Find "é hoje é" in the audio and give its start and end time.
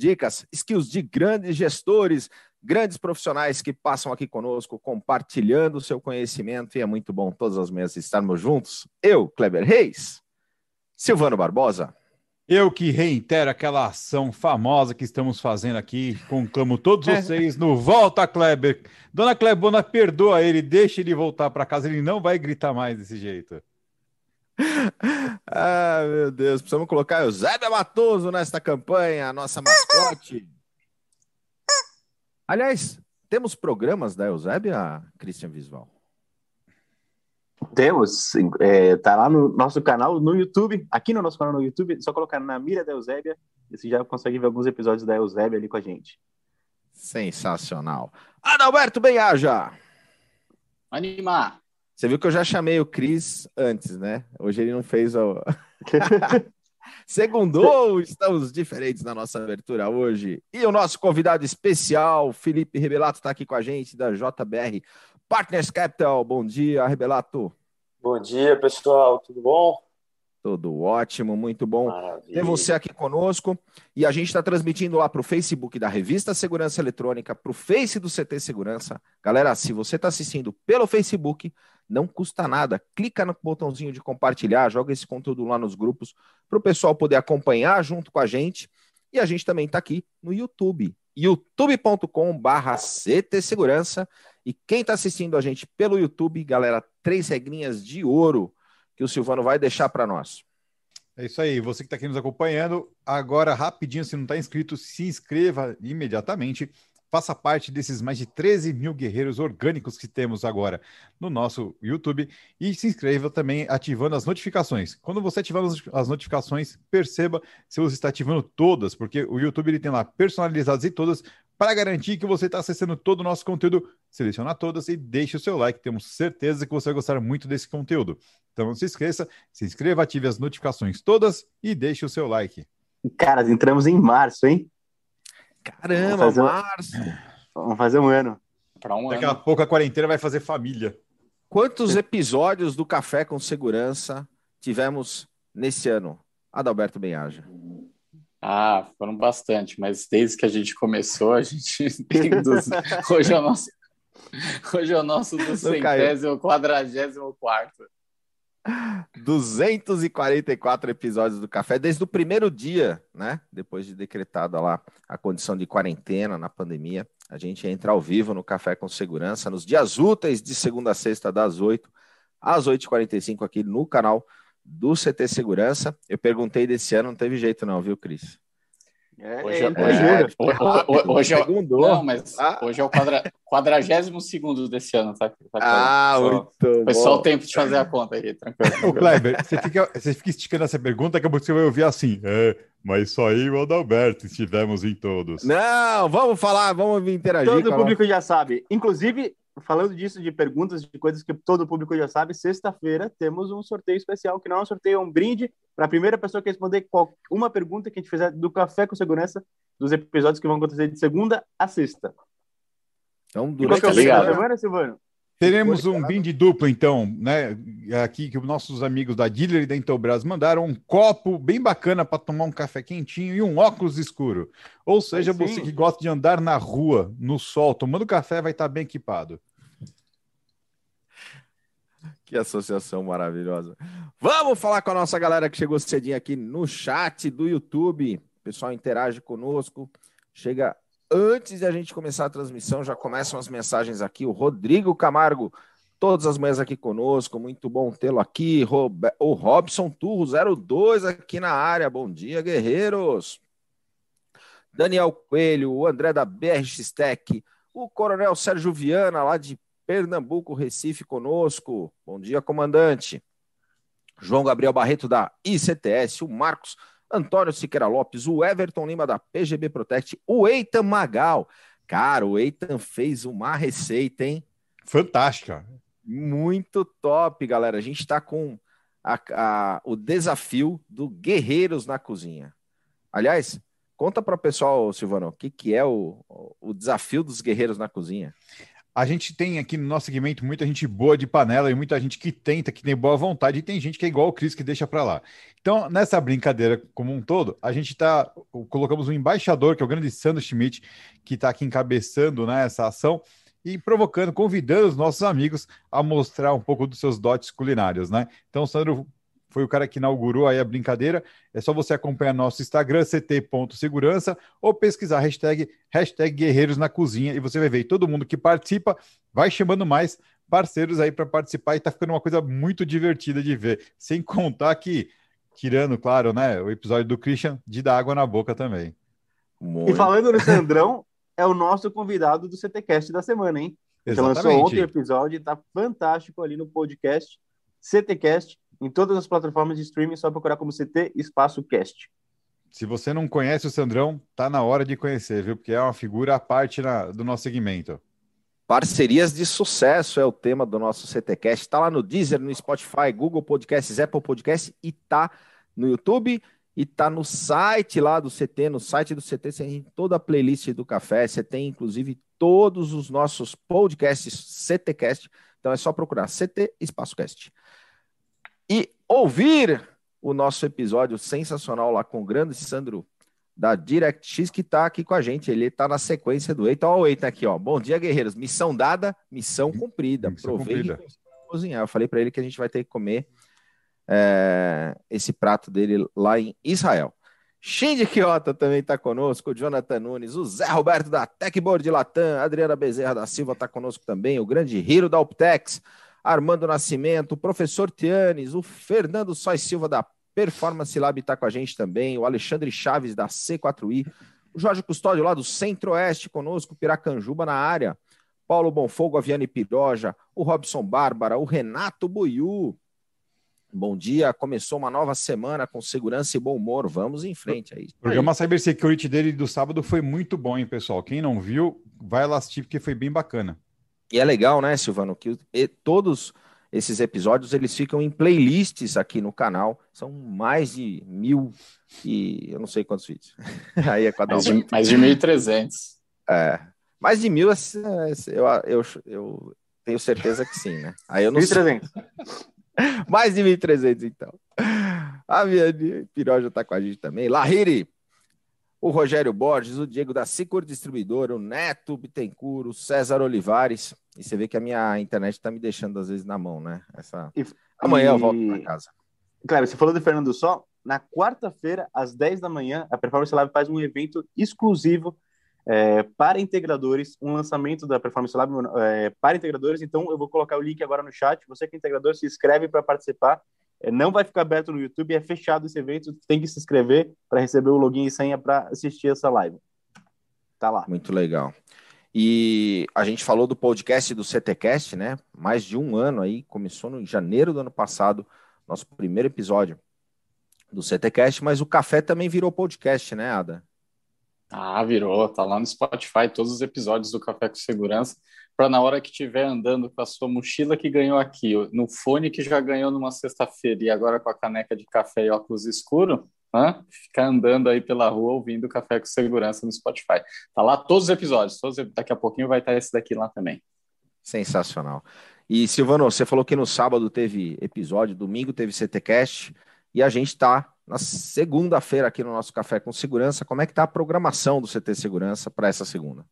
179.22-179.66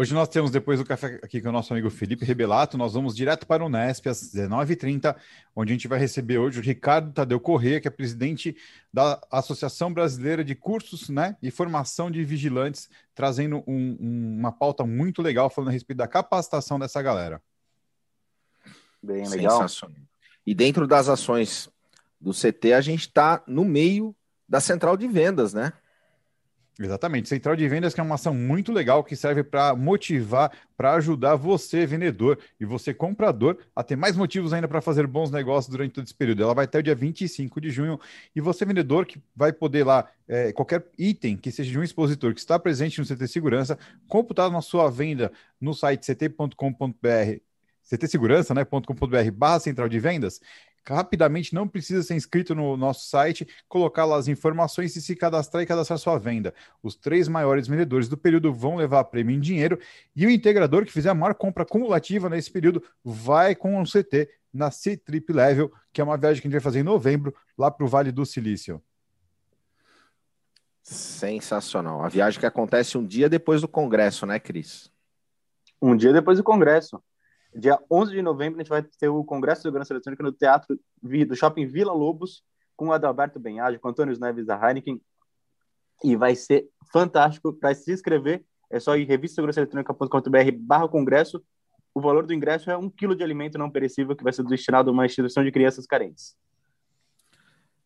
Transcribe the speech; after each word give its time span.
Hoje 0.00 0.14
nós 0.14 0.28
temos, 0.28 0.52
depois 0.52 0.78
do 0.78 0.84
café 0.84 1.18
aqui 1.24 1.42
com 1.42 1.48
o 1.48 1.52
nosso 1.52 1.72
amigo 1.72 1.90
Felipe 1.90 2.24
Rebelato, 2.24 2.78
nós 2.78 2.94
vamos 2.94 3.16
direto 3.16 3.44
para 3.48 3.64
o 3.64 3.68
Nesp 3.68 4.06
às 4.08 4.32
19h30, 4.32 5.16
onde 5.56 5.72
a 5.72 5.74
gente 5.74 5.88
vai 5.88 5.98
receber 5.98 6.38
hoje 6.38 6.60
o 6.60 6.62
Ricardo 6.62 7.12
Tadeu 7.12 7.40
Corrêa, 7.40 7.80
que 7.80 7.88
é 7.88 7.90
presidente 7.90 8.56
da 8.94 9.20
Associação 9.28 9.92
Brasileira 9.92 10.44
de 10.44 10.54
Cursos 10.54 11.08
né, 11.08 11.36
e 11.42 11.50
Formação 11.50 12.12
de 12.12 12.24
Vigilantes, 12.24 12.88
trazendo 13.12 13.56
um, 13.66 13.96
um, 13.98 14.36
uma 14.38 14.52
pauta 14.52 14.86
muito 14.86 15.20
legal 15.20 15.50
falando 15.50 15.70
a 15.70 15.72
respeito 15.72 15.98
da 15.98 16.06
capacitação 16.06 16.78
dessa 16.78 17.02
galera. 17.02 17.42
Bem 19.02 19.28
legal. 19.28 19.66
E 20.46 20.54
dentro 20.54 20.86
das 20.86 21.08
ações 21.08 21.68
do 22.20 22.30
CT, 22.30 22.72
a 22.72 22.80
gente 22.80 23.00
está 23.00 23.42
no 23.48 23.64
meio 23.64 24.14
da 24.48 24.60
central 24.60 24.96
de 24.96 25.08
vendas, 25.08 25.52
né? 25.52 25.72
Exatamente. 26.80 27.28
Central 27.28 27.56
de 27.56 27.66
Vendas 27.66 27.92
que 27.92 28.00
é 28.00 28.02
uma 28.04 28.14
ação 28.14 28.32
muito 28.32 28.72
legal 28.72 29.02
que 29.02 29.16
serve 29.16 29.42
para 29.42 29.74
motivar, 29.74 30.52
para 30.76 30.94
ajudar 30.94 31.34
você, 31.34 31.84
vendedor, 31.84 32.38
e 32.60 32.64
você, 32.64 32.94
comprador, 32.94 33.58
a 33.74 33.82
ter 33.82 33.96
mais 33.96 34.16
motivos 34.16 34.52
ainda 34.52 34.68
para 34.68 34.80
fazer 34.80 35.04
bons 35.04 35.28
negócios 35.28 35.68
durante 35.68 35.92
todo 35.94 36.04
esse 36.04 36.14
período. 36.14 36.44
Ela 36.44 36.54
vai 36.54 36.66
até 36.66 36.78
o 36.78 36.82
dia 36.82 36.94
25 36.94 37.60
de 37.60 37.70
junho, 37.70 37.98
e 38.34 38.40
você, 38.40 38.64
vendedor, 38.64 39.06
que 39.06 39.20
vai 39.34 39.52
poder 39.52 39.84
lá, 39.84 40.08
é, 40.28 40.52
qualquer 40.52 40.86
item 40.96 41.36
que 41.36 41.50
seja 41.50 41.68
de 41.68 41.78
um 41.78 41.82
expositor 41.82 42.32
que 42.32 42.38
está 42.38 42.56
presente 42.60 43.00
no 43.00 43.06
CT 43.06 43.26
Segurança, 43.26 43.76
computar 44.06 44.48
na 44.48 44.60
sua 44.60 44.88
venda 44.88 45.32
no 45.60 45.74
site 45.74 46.06
ct.com.br 46.06 47.48
ctsegurança.com.br 47.88 49.16
né, 49.16 49.30
barra 49.30 49.60
central 49.60 49.88
de 49.88 49.98
vendas, 49.98 50.40
rapidamente, 50.88 51.54
não 51.54 51.68
precisa 51.68 52.02
ser 52.02 52.14
inscrito 52.14 52.54
no 52.54 52.76
nosso 52.76 53.08
site, 53.08 53.46
colocar 53.68 54.04
lá 54.04 54.16
as 54.16 54.28
informações 54.28 54.94
e 54.96 55.02
se 55.02 55.14
cadastrar 55.14 55.62
e 55.62 55.66
cadastrar 55.66 55.98
sua 55.98 56.18
venda. 56.18 56.54
Os 56.82 56.94
três 56.96 57.28
maiores 57.28 57.66
vendedores 57.66 58.08
do 58.08 58.16
período 58.16 58.52
vão 58.52 58.76
levar 58.76 59.04
prêmio 59.04 59.34
em 59.34 59.40
dinheiro 59.40 59.78
e 60.14 60.26
o 60.26 60.30
integrador 60.30 60.84
que 60.84 60.92
fizer 60.92 61.10
a 61.10 61.14
maior 61.14 61.34
compra 61.34 61.64
cumulativa 61.64 62.28
nesse 62.28 62.50
período 62.50 62.82
vai 63.04 63.54
com 63.54 63.80
o 63.80 63.84
CT 63.84 64.28
na 64.52 64.70
C-Trip 64.70 65.32
Level, 65.32 65.72
que 65.92 66.00
é 66.00 66.04
uma 66.04 66.16
viagem 66.16 66.40
que 66.40 66.48
a 66.48 66.50
gente 66.50 66.60
vai 66.60 66.64
fazer 66.64 66.80
em 66.80 66.84
novembro, 66.84 67.34
lá 67.56 67.70
para 67.70 67.84
o 67.84 67.88
Vale 67.88 68.10
do 68.10 68.24
Silício. 68.24 68.82
Sensacional. 70.82 72.02
A 72.02 72.08
viagem 72.08 72.40
que 72.40 72.46
acontece 72.46 72.96
um 72.96 73.04
dia 73.04 73.28
depois 73.28 73.60
do 73.60 73.68
congresso, 73.68 74.24
né, 74.24 74.40
Cris? 74.40 74.90
Um 75.80 75.94
dia 75.94 76.12
depois 76.12 76.38
do 76.38 76.44
congresso. 76.44 77.02
Dia 77.54 77.78
11 77.90 78.12
de 78.12 78.22
novembro, 78.22 78.60
a 78.60 78.62
gente 78.62 78.68
vai 78.68 78.82
ter 78.82 79.08
o 79.08 79.24
Congresso 79.24 79.60
de 79.60 79.62
Segurança 79.64 79.92
Eletrônica 79.92 80.22
no 80.22 80.32
Teatro 80.32 80.78
do 81.02 81.36
Shopping 81.36 81.66
Vila 81.66 81.92
Lobos, 81.92 82.42
com 82.76 82.88
o 82.88 82.92
Adalberto 82.92 83.40
Benhage, 83.40 83.78
com 83.78 83.88
Antônio 83.88 84.16
Neves 84.18 84.46
da 84.46 84.54
Heineken. 84.54 85.00
E 86.04 86.14
vai 86.14 86.36
ser 86.36 86.68
fantástico. 86.92 87.52
Para 87.52 87.74
se 87.74 87.92
inscrever, 87.92 88.44
é 88.70 88.78
só 88.78 88.96
ir 88.96 89.04
revistasegurançaeletrônica.com.br 89.04 90.52
barra 90.60 90.88
congresso. 90.88 91.42
O 91.94 92.00
valor 92.00 92.26
do 92.26 92.34
ingresso 92.34 92.70
é 92.70 92.76
um 92.76 92.88
quilo 92.88 93.16
de 93.16 93.24
alimento 93.24 93.58
não 93.58 93.70
perecível 93.70 94.14
que 94.14 94.22
vai 94.22 94.32
ser 94.32 94.44
destinado 94.44 94.90
a 94.90 94.92
uma 94.92 95.06
instituição 95.06 95.42
de 95.42 95.50
crianças 95.50 95.86
carentes. 95.86 96.36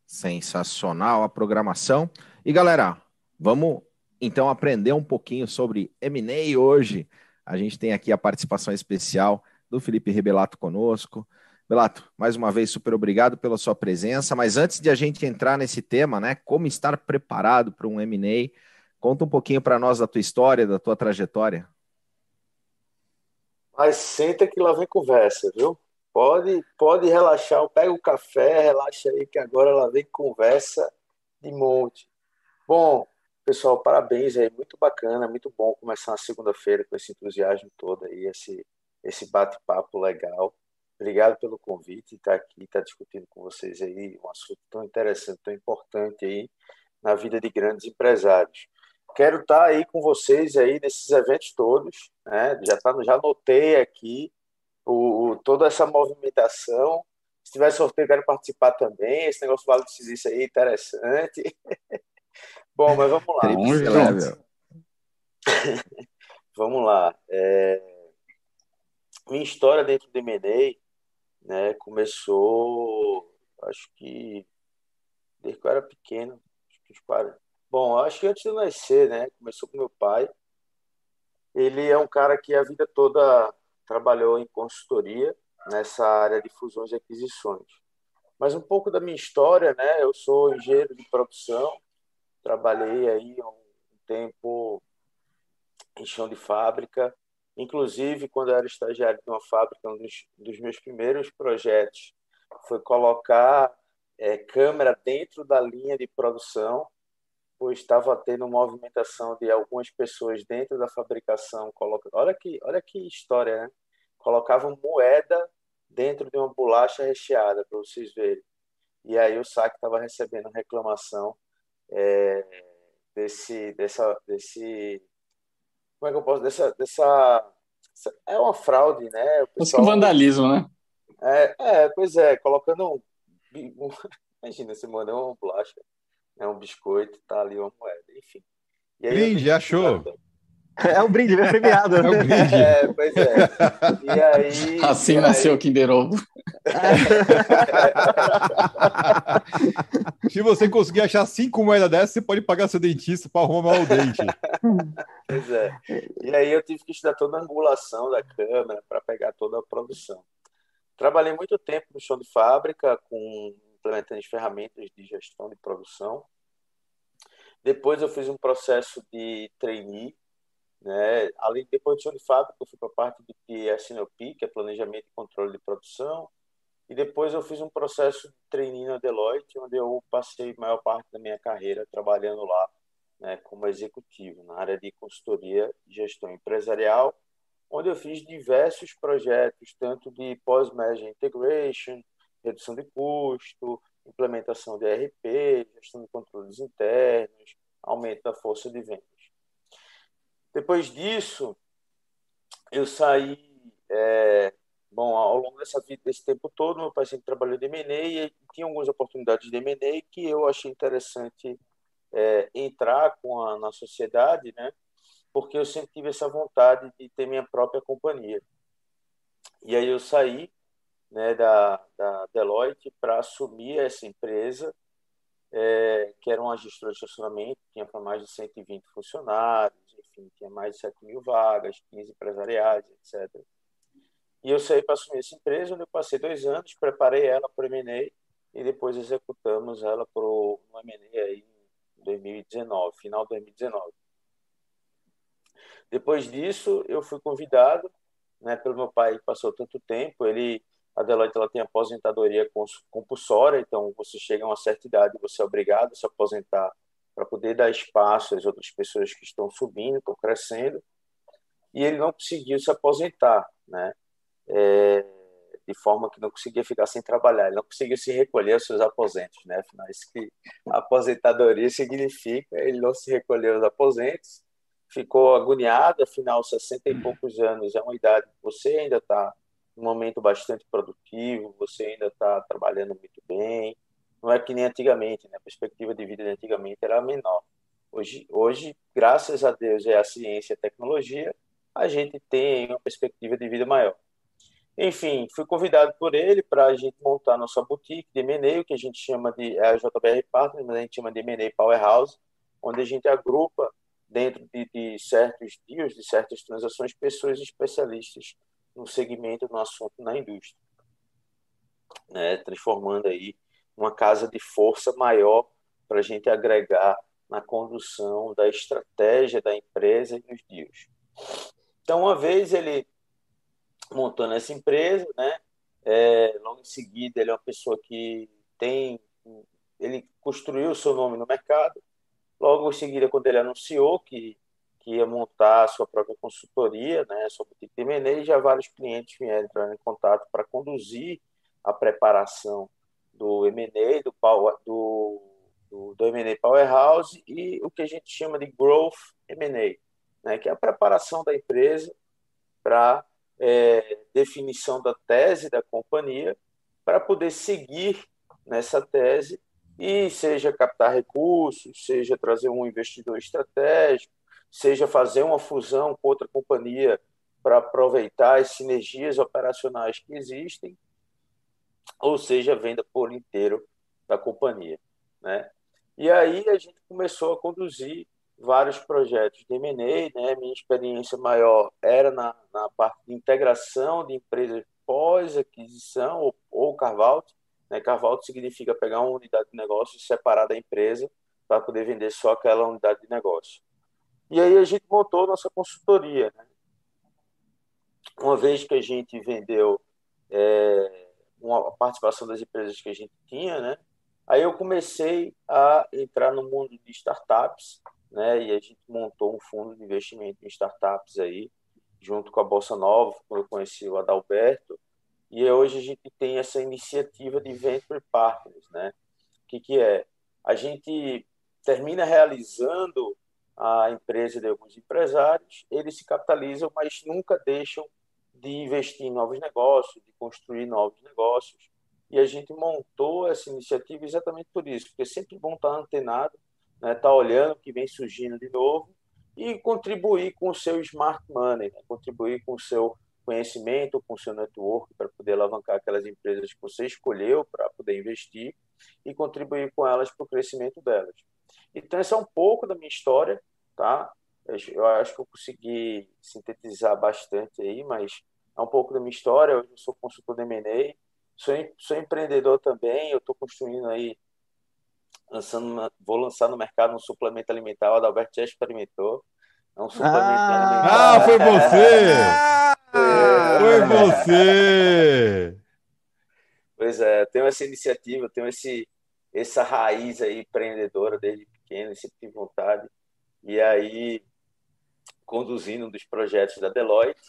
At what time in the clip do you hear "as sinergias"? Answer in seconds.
368.38-369.18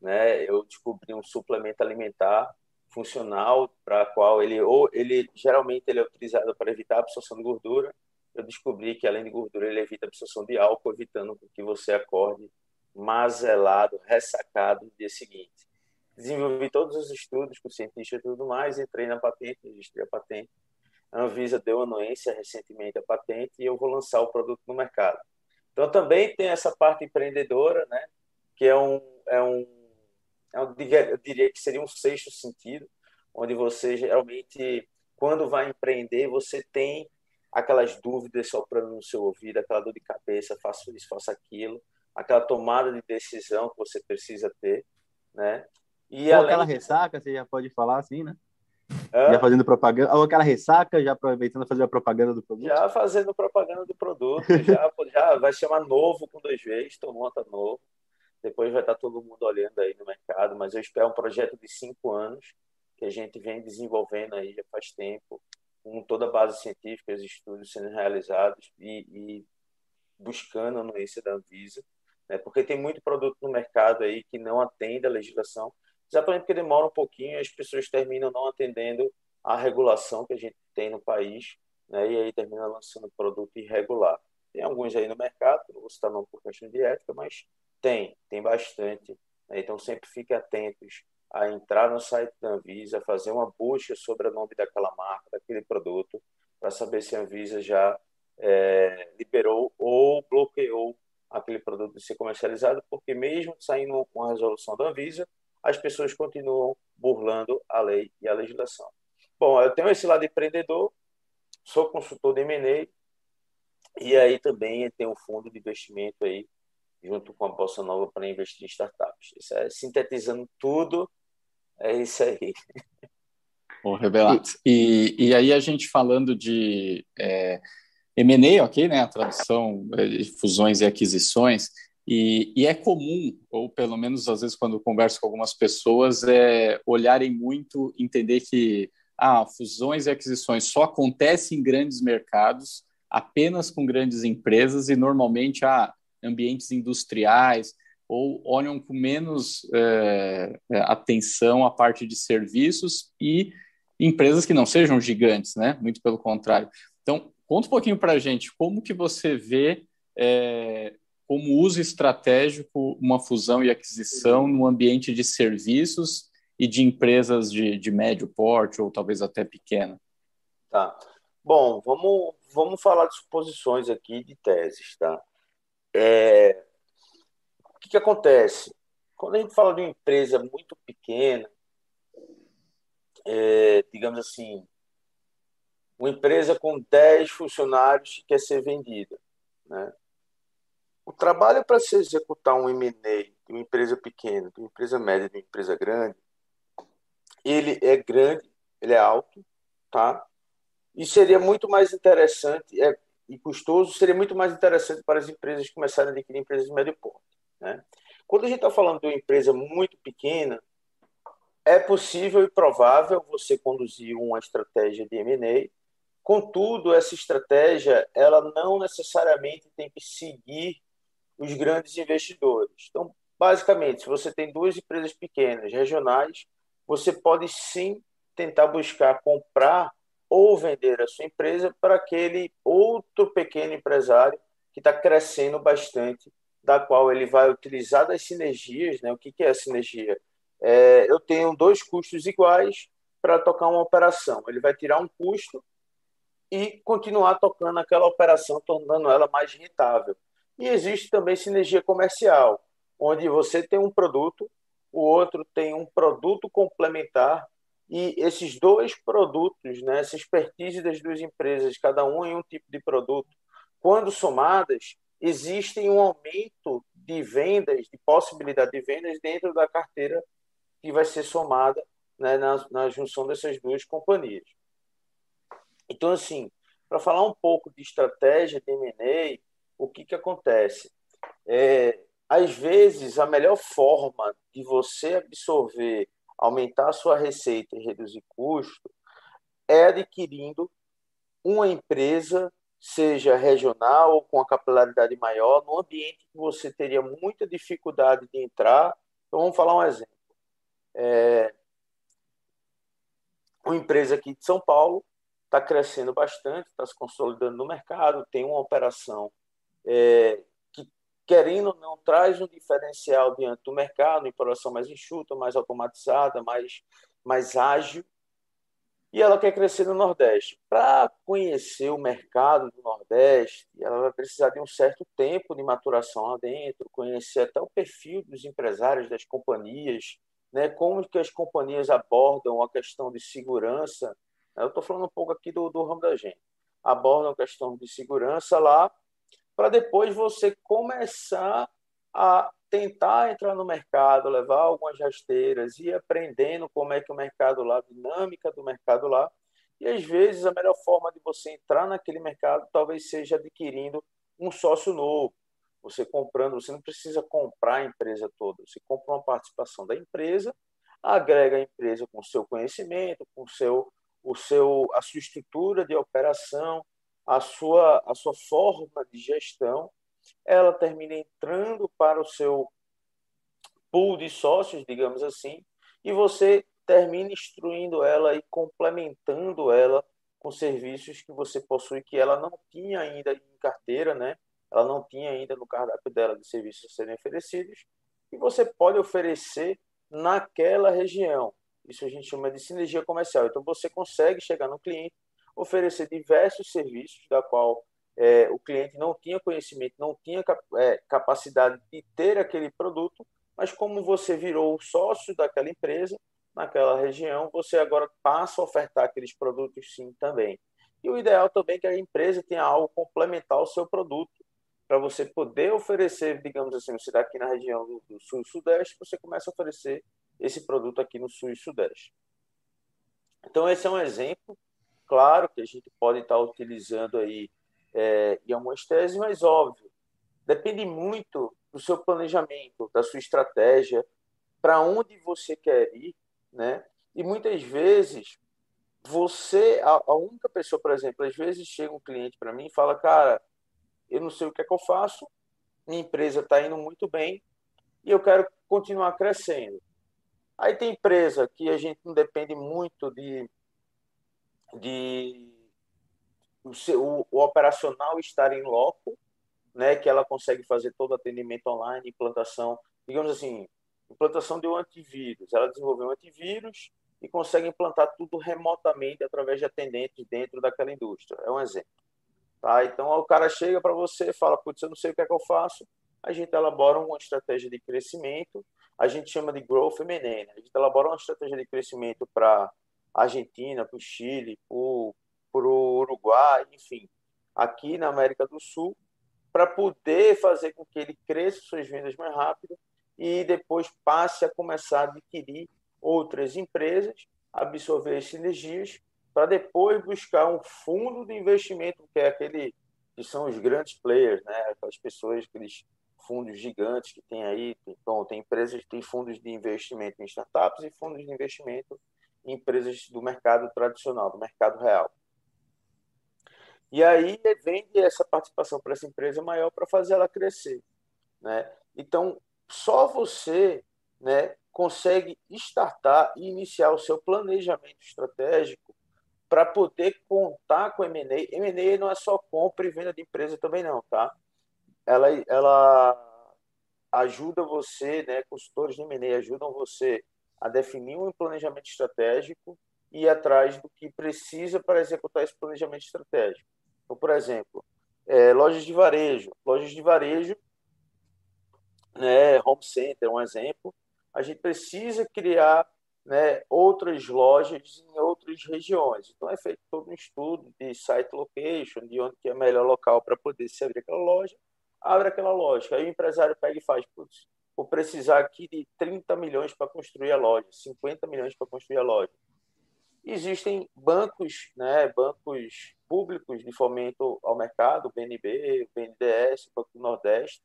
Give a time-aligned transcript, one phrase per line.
[0.00, 2.52] né, eu descobri um suplemento alimentar
[2.88, 7.42] funcional para qual ele ou ele geralmente ele é utilizado para evitar a absorção de
[7.42, 7.94] gordura.
[8.34, 11.92] Eu descobri que além de gordura ele evita a absorção de álcool, evitando que você
[11.92, 12.50] acorde
[12.94, 15.68] mazelado, ressacado no dia seguinte.
[16.16, 20.50] Desenvolvi todos os estudos com cientistas e tudo mais, entrei na patente, registrei a patente
[21.12, 25.18] a Anvisa deu anuência recentemente à patente e eu vou lançar o produto no mercado.
[25.72, 28.04] Então também tem essa parte empreendedora, né?
[28.56, 29.66] Que é um, é um,
[30.52, 32.88] é eu diria que seria um sexto sentido,
[33.34, 37.08] onde você geralmente, quando vai empreender, você tem
[37.52, 41.80] aquelas dúvidas soprando no seu ouvido, aquela dor de cabeça, faço isso, faço aquilo,
[42.14, 44.84] aquela tomada de decisão que você precisa ter,
[45.34, 45.64] né?
[46.10, 48.34] E Ou aquela ressaca, você já pode falar assim, né?
[49.12, 49.32] É.
[49.32, 52.66] Já fazendo propaganda, ou aquela ressaca, já aproveitando fazer a propaganda do produto?
[52.66, 57.80] Já fazendo propaganda do produto, já, já vai chamar novo com dois vezes, Tomota novo.
[58.42, 61.68] Depois vai estar todo mundo olhando aí no mercado, mas eu espero um projeto de
[61.68, 62.54] cinco anos
[62.96, 65.40] que a gente vem desenvolvendo aí já faz tempo,
[65.82, 69.46] com toda a base científica, os estudos sendo realizados e, e
[70.18, 71.82] buscando a anuência da Anvisa,
[72.28, 72.38] né?
[72.38, 75.72] porque tem muito produto no mercado aí que não atende a legislação,
[76.10, 79.10] exatamente porque demora um pouquinho as pessoas terminam não atendendo
[79.42, 81.56] a regulação que a gente tem no país,
[81.88, 82.12] né?
[82.12, 84.20] e aí termina lançando produto irregular.
[84.52, 87.46] Tem alguns aí no mercado, não vou citar não por questão de ética, mas
[87.80, 89.18] tem, tem bastante.
[89.48, 89.60] Né?
[89.60, 94.32] Então sempre fiquem atentos a entrar no site da Anvisa, fazer uma busca sobre o
[94.32, 96.20] nome daquela marca, daquele produto,
[96.58, 97.98] para saber se a Anvisa já
[98.38, 100.96] é, liberou ou bloqueou
[101.30, 105.28] aquele produto de ser comercializado, porque mesmo saindo com a resolução da Anvisa,
[105.62, 108.88] as pessoas continuam burlando a lei e a legislação.
[109.38, 110.92] Bom, eu tenho esse lado empreendedor,
[111.62, 112.88] sou consultor de M&A,
[114.00, 116.46] e aí também tem um fundo de investimento aí,
[117.02, 119.34] junto com a Bolsa Nova para investir em startups.
[119.38, 121.08] Isso é sintetizando tudo
[121.80, 122.52] é isso aí.
[123.82, 124.50] Ô, Rebelato.
[124.64, 127.58] E, e aí a gente falando de é,
[128.14, 129.00] M&A, ok, né?
[129.00, 131.70] A tradução de fusões e aquisições.
[132.06, 136.22] E, e, é comum, ou pelo menos às vezes quando eu converso com algumas pessoas,
[136.24, 143.70] é olharem muito, entender que ah, fusões e aquisições só acontecem em grandes mercados, apenas
[143.70, 147.74] com grandes empresas e normalmente ah, ambientes industriais,
[148.08, 153.52] ou olham com menos é, atenção à parte de serviços e
[154.00, 155.78] empresas que não sejam gigantes, né?
[155.80, 156.68] Muito pelo contrário.
[157.02, 159.84] Então, conta um pouquinho para a gente como que você vê
[160.18, 160.94] é,
[161.26, 166.28] como uso estratégico uma fusão e aquisição no ambiente de serviços
[166.58, 170.00] e de empresas de, de médio porte ou talvez até pequena.
[170.68, 170.98] Tá.
[171.44, 175.22] Bom, vamos, vamos falar de suposições aqui, de teses, tá?
[175.94, 176.64] É,
[177.64, 178.74] o que, que acontece?
[179.16, 181.48] Quando a gente fala de uma empresa muito pequena,
[183.26, 184.66] é, digamos assim,
[185.98, 189.18] uma empresa com 10 funcionários que quer ser vendida.
[189.66, 189.92] Né?
[191.04, 195.28] O trabalho para se executar um M&A de uma empresa pequena, de uma empresa média,
[195.28, 196.16] de uma empresa grande,
[197.44, 198.50] ele é grande,
[198.80, 199.44] ele é alto,
[199.90, 200.26] tá?
[200.94, 202.98] E seria muito mais interessante é,
[203.30, 206.96] e custoso, seria muito mais interessante para as empresas começarem a adquirir empresas de médio
[207.00, 207.20] porte.
[207.60, 207.82] Né?
[208.26, 210.60] Quando a gente está falando de uma empresa muito pequena,
[211.64, 215.70] é possível e provável você conduzir uma estratégia de M&A.
[216.22, 220.82] Contudo, essa estratégia ela não necessariamente tem que seguir
[221.38, 222.88] os grandes investidores.
[222.90, 226.46] Então, basicamente, se você tem duas empresas pequenas, regionais,
[226.86, 228.02] você pode sim
[228.34, 229.92] tentar buscar comprar
[230.30, 234.38] ou vender a sua empresa para aquele outro pequeno empresário
[234.72, 239.00] que está crescendo bastante da qual ele vai utilizar das sinergias.
[239.00, 239.12] Né?
[239.12, 240.16] O que, que é a sinergia?
[240.62, 242.88] É, eu tenho dois custos iguais
[243.20, 244.42] para tocar uma operação.
[244.46, 245.64] Ele vai tirar um custo
[246.50, 250.16] e continuar tocando aquela operação, tornando ela mais rentável.
[250.58, 252.62] E existe também sinergia comercial,
[252.98, 254.50] onde você tem um produto,
[254.92, 257.46] o outro tem um produto complementar,
[257.90, 262.64] e esses dois produtos, né, essa expertise das duas empresas, cada um em um tipo
[262.70, 263.28] de produto,
[263.80, 270.22] quando somadas, existem um aumento de vendas, de possibilidade de vendas dentro da carteira
[270.80, 271.82] que vai ser somada
[272.16, 274.44] né, na, na junção dessas duas companhias.
[275.88, 276.48] Então, assim,
[276.88, 279.38] para falar um pouco de estratégia de M&A,
[279.76, 280.92] o que, que acontece?
[281.44, 281.98] É,
[282.28, 286.08] às vezes, a melhor forma de você absorver,
[286.40, 288.90] aumentar a sua receita e reduzir custo
[289.68, 290.70] é adquirindo
[291.44, 297.46] uma empresa seja regional ou com a capilaridade maior, num ambiente que você teria muita
[297.46, 298.96] dificuldade de entrar.
[299.28, 300.16] Então, vamos falar um exemplo.
[300.94, 301.54] É,
[303.64, 305.04] uma empresa aqui de São Paulo
[305.44, 309.30] está crescendo bastante, está se consolidando no mercado, tem uma operação
[309.86, 310.42] é,
[311.30, 316.42] querendo ou não, traz um diferencial diante do mercado, uma operação mais enxuta, mais automatizada,
[316.42, 316.82] mais,
[317.24, 318.04] mais ágil,
[319.12, 320.58] e ela quer crescer no Nordeste.
[320.68, 326.24] Para conhecer o mercado do Nordeste, ela vai precisar de um certo tempo de maturação
[326.24, 330.18] lá dentro, conhecer até o perfil dos empresários das companhias,
[330.52, 334.16] né, como que as companhias abordam a questão de segurança.
[334.56, 336.40] Eu estou falando um pouco aqui do, do ramo da gente.
[336.82, 338.90] abordam questão de segurança lá,
[339.60, 341.68] para depois você começar
[342.14, 347.62] a tentar entrar no mercado, levar algumas rasteiras e aprendendo como é que o mercado
[347.62, 349.30] lá, a dinâmica do mercado lá.
[349.78, 354.02] E às vezes a melhor forma de você entrar naquele mercado talvez seja adquirindo
[354.38, 355.34] um sócio novo.
[355.82, 360.54] Você comprando, você não precisa comprar a empresa toda, você compra uma participação da empresa,
[361.02, 363.92] agrega a empresa com o seu conhecimento, com o seu,
[364.22, 366.82] o seu, a sua estrutura de operação,
[367.26, 369.90] a sua, a sua forma de gestão,
[370.46, 372.68] ela termina entrando para o seu
[373.90, 375.64] pool de sócios, digamos assim,
[376.04, 380.04] e você termina instruindo ela e complementando ela
[380.38, 384.36] com serviços que você possui que ela não tinha ainda em carteira, né?
[384.72, 387.84] Ela não tinha ainda no cardápio dela de serviços a serem oferecidos
[388.32, 389.78] e você pode oferecer
[390.10, 391.52] naquela região.
[391.86, 393.46] Isso a gente chama de sinergia comercial.
[393.46, 395.14] Então você consegue chegar no cliente,
[395.60, 397.84] oferecer diversos serviços da qual
[398.16, 400.42] é, o cliente não tinha conhecimento, não tinha
[400.78, 406.18] é, capacidade de ter aquele produto, mas como você virou sócio daquela empresa
[406.54, 410.58] naquela região, você agora passa a ofertar aqueles produtos sim também.
[411.02, 414.32] E o ideal também é que a empresa tenha algo complementar ao seu produto,
[414.86, 418.48] para você poder oferecer, digamos assim, você está aqui na região do, do sul e
[418.48, 420.02] sudeste, você começa a oferecer
[420.38, 422.12] esse produto aqui no sul e sudeste.
[423.46, 424.58] Então, esse é um exemplo,
[425.10, 427.50] claro, que a gente pode estar utilizando aí
[427.92, 429.90] é, em algumas teses, mas óbvio,
[430.46, 434.06] depende muito do seu planejamento, da sua estratégia,
[434.62, 436.14] para onde você quer ir,
[436.52, 436.84] né?
[437.12, 438.38] E muitas vezes
[439.02, 442.72] você, a, a única pessoa, por exemplo, às vezes chega um cliente para mim e
[442.72, 443.42] fala, cara,
[444.08, 445.26] eu não sei o que é que eu faço,
[445.88, 447.42] minha empresa está indo muito bem
[448.04, 449.82] e eu quero continuar crescendo.
[450.56, 453.50] Aí tem empresa que a gente não depende muito de,
[454.74, 455.50] de
[456.64, 459.18] o, seu, o, operacional estar em loco,
[459.74, 463.66] né, que ela consegue fazer todo atendimento online, implantação, digamos assim,
[464.10, 465.52] implantação de um antivírus.
[465.52, 466.90] Ela desenvolveu um antivírus
[467.22, 471.38] e consegue implantar tudo remotamente através de atendentes dentro daquela indústria.
[471.44, 471.88] É um exemplo.
[472.60, 472.84] Tá?
[472.84, 475.32] Então, o cara chega para você fala, putz, eu não sei o que é que
[475.32, 475.86] eu faço.
[476.22, 478.64] A gente elabora uma estratégia de crescimento,
[478.98, 480.20] a gente chama de growth M&A.
[480.20, 480.46] Né?
[480.50, 482.70] A gente elabora uma estratégia de crescimento para
[483.14, 487.08] Argentina, para o Chile, para o Uruguai, enfim,
[487.54, 488.96] aqui na América do Sul,
[489.52, 492.78] para poder fazer com que ele cresça suas vendas mais rápido
[493.18, 495.68] e depois passe a começar a adquirir
[496.00, 499.00] outras empresas, absorver as sinergias
[499.34, 502.74] para depois buscar um fundo de investimento, que é aquele
[503.16, 504.54] que são os grandes players, né?
[504.70, 505.84] aquelas pessoas, aqueles
[506.26, 507.76] fundos gigantes que tem aí.
[507.86, 512.00] Então, tem empresas que têm fundos de investimento em startups e fundos de investimento
[512.44, 515.10] empresas do mercado tradicional, do mercado real.
[516.92, 520.82] E aí vende essa participação para essa empresa maior para fazer ela crescer.
[521.40, 521.70] Né?
[521.96, 523.84] Então, só você
[524.20, 528.94] né, consegue startar e iniciar o seu planejamento estratégico
[529.48, 531.56] para poder contar com M&A.
[531.56, 534.32] M&A não é só compra e venda de empresa também não, tá?
[535.04, 536.56] Ela, ela
[537.10, 540.22] ajuda você, né, consultores de M&A ajudam você
[540.60, 542.78] a definir um planejamento estratégico
[543.10, 546.68] e ir atrás do que precisa para executar esse planejamento estratégico.
[547.04, 547.84] Então, por exemplo,
[548.26, 549.50] é, lojas de varejo.
[549.64, 550.56] Lojas de varejo,
[552.14, 553.94] né, home center, um exemplo.
[554.32, 555.88] A gente precisa criar
[556.24, 559.32] né, outras lojas em outras regiões.
[559.34, 562.86] Então é feito todo um estudo de site location, de onde que é o melhor
[562.86, 564.54] local para poder se abrir aquela loja,
[565.00, 565.88] abre aquela loja.
[565.96, 567.46] Aí o empresário pega e faz, putz,
[567.76, 572.02] vou precisar aqui de 30 milhões para construir a loja, 50 milhões para construir a
[572.02, 572.32] loja.
[573.24, 579.90] Existem bancos, né, bancos públicos de fomento ao mercado, o BNB, o BNDES, o Banco
[579.94, 580.62] do Nordeste,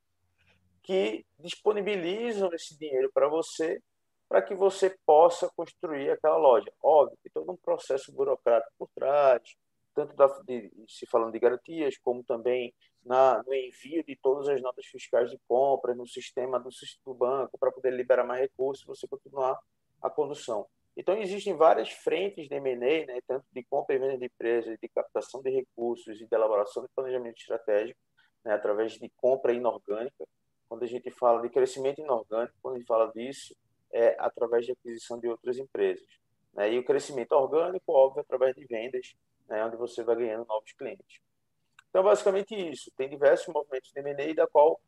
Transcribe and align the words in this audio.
que 0.81 1.25
disponibilizam 1.39 2.53
esse 2.53 2.77
dinheiro 2.77 3.11
para 3.13 3.27
você 3.27 3.81
para 4.27 4.41
que 4.41 4.55
você 4.55 4.95
possa 5.05 5.49
construir 5.55 6.09
aquela 6.11 6.37
loja. 6.37 6.71
Óbvio, 6.81 7.17
tem 7.23 7.31
todo 7.31 7.51
um 7.51 7.57
processo 7.57 8.11
burocrático 8.11 8.73
por 8.77 8.89
trás, 8.93 9.41
tanto 9.93 10.15
da, 10.15 10.27
de, 10.45 10.71
se 10.87 11.05
falando 11.05 11.31
de 11.31 11.39
garantias, 11.39 11.97
como 11.97 12.23
também 12.23 12.73
na, 13.05 13.43
no 13.43 13.53
envio 13.53 14.03
de 14.03 14.15
todas 14.15 14.49
as 14.49 14.61
notas 14.61 14.85
fiscais 14.87 15.29
de 15.29 15.39
compra, 15.47 15.93
no 15.93 16.07
sistema 16.07 16.59
do, 16.59 16.69
do 17.05 17.13
banco, 17.13 17.57
para 17.57 17.71
poder 17.71 17.91
liberar 17.91 18.25
mais 18.25 18.41
recursos 18.41 18.85
você 18.85 19.07
continuar 19.07 19.59
a 20.01 20.09
condução. 20.09 20.67
Então, 20.97 21.17
existem 21.17 21.55
várias 21.55 21.89
frentes 21.89 22.47
de 22.47 22.55
M&A, 22.55 23.05
né, 23.05 23.19
tanto 23.27 23.45
de 23.51 23.63
compra 23.63 23.95
e 23.95 23.99
venda 23.99 24.17
de 24.17 24.25
empresas, 24.25 24.77
de 24.79 24.87
captação 24.87 25.41
de 25.41 25.49
recursos 25.49 26.21
e 26.21 26.25
de 26.25 26.35
elaboração 26.35 26.83
de 26.83 26.89
planejamento 26.95 27.37
estratégico, 27.37 27.99
né, 28.43 28.53
através 28.53 28.93
de 28.93 29.09
compra 29.17 29.53
inorgânica. 29.53 30.25
Quando 30.69 30.83
a 30.83 30.87
gente 30.87 31.11
fala 31.11 31.41
de 31.41 31.49
crescimento 31.49 32.01
inorgânico, 32.01 32.55
quando 32.61 32.75
a 32.75 32.77
gente 32.79 32.87
fala 32.87 33.11
disso, 33.11 33.55
é, 33.91 34.15
através 34.17 34.65
de 34.65 34.71
aquisição 34.71 35.19
de 35.19 35.27
outras 35.27 35.57
empresas. 35.57 36.07
Né? 36.53 36.73
E 36.73 36.79
o 36.79 36.85
crescimento 36.85 37.33
orgânico, 37.33 37.91
óbvio, 37.91 38.21
através 38.21 38.55
de 38.55 38.65
vendas, 38.65 39.15
né? 39.47 39.63
onde 39.65 39.75
você 39.75 40.03
vai 40.03 40.15
ganhando 40.15 40.45
novos 40.45 40.71
clientes. 40.71 41.19
Então, 41.95 42.03
basicamente 42.03 42.53
isso. 42.53 42.91
Tem 42.97 43.07
diversos 43.07 43.47
movimentos 43.47 43.89
de 43.89 43.99
M&A 44.01 44.33
da 44.35 44.45
qual 44.45 44.81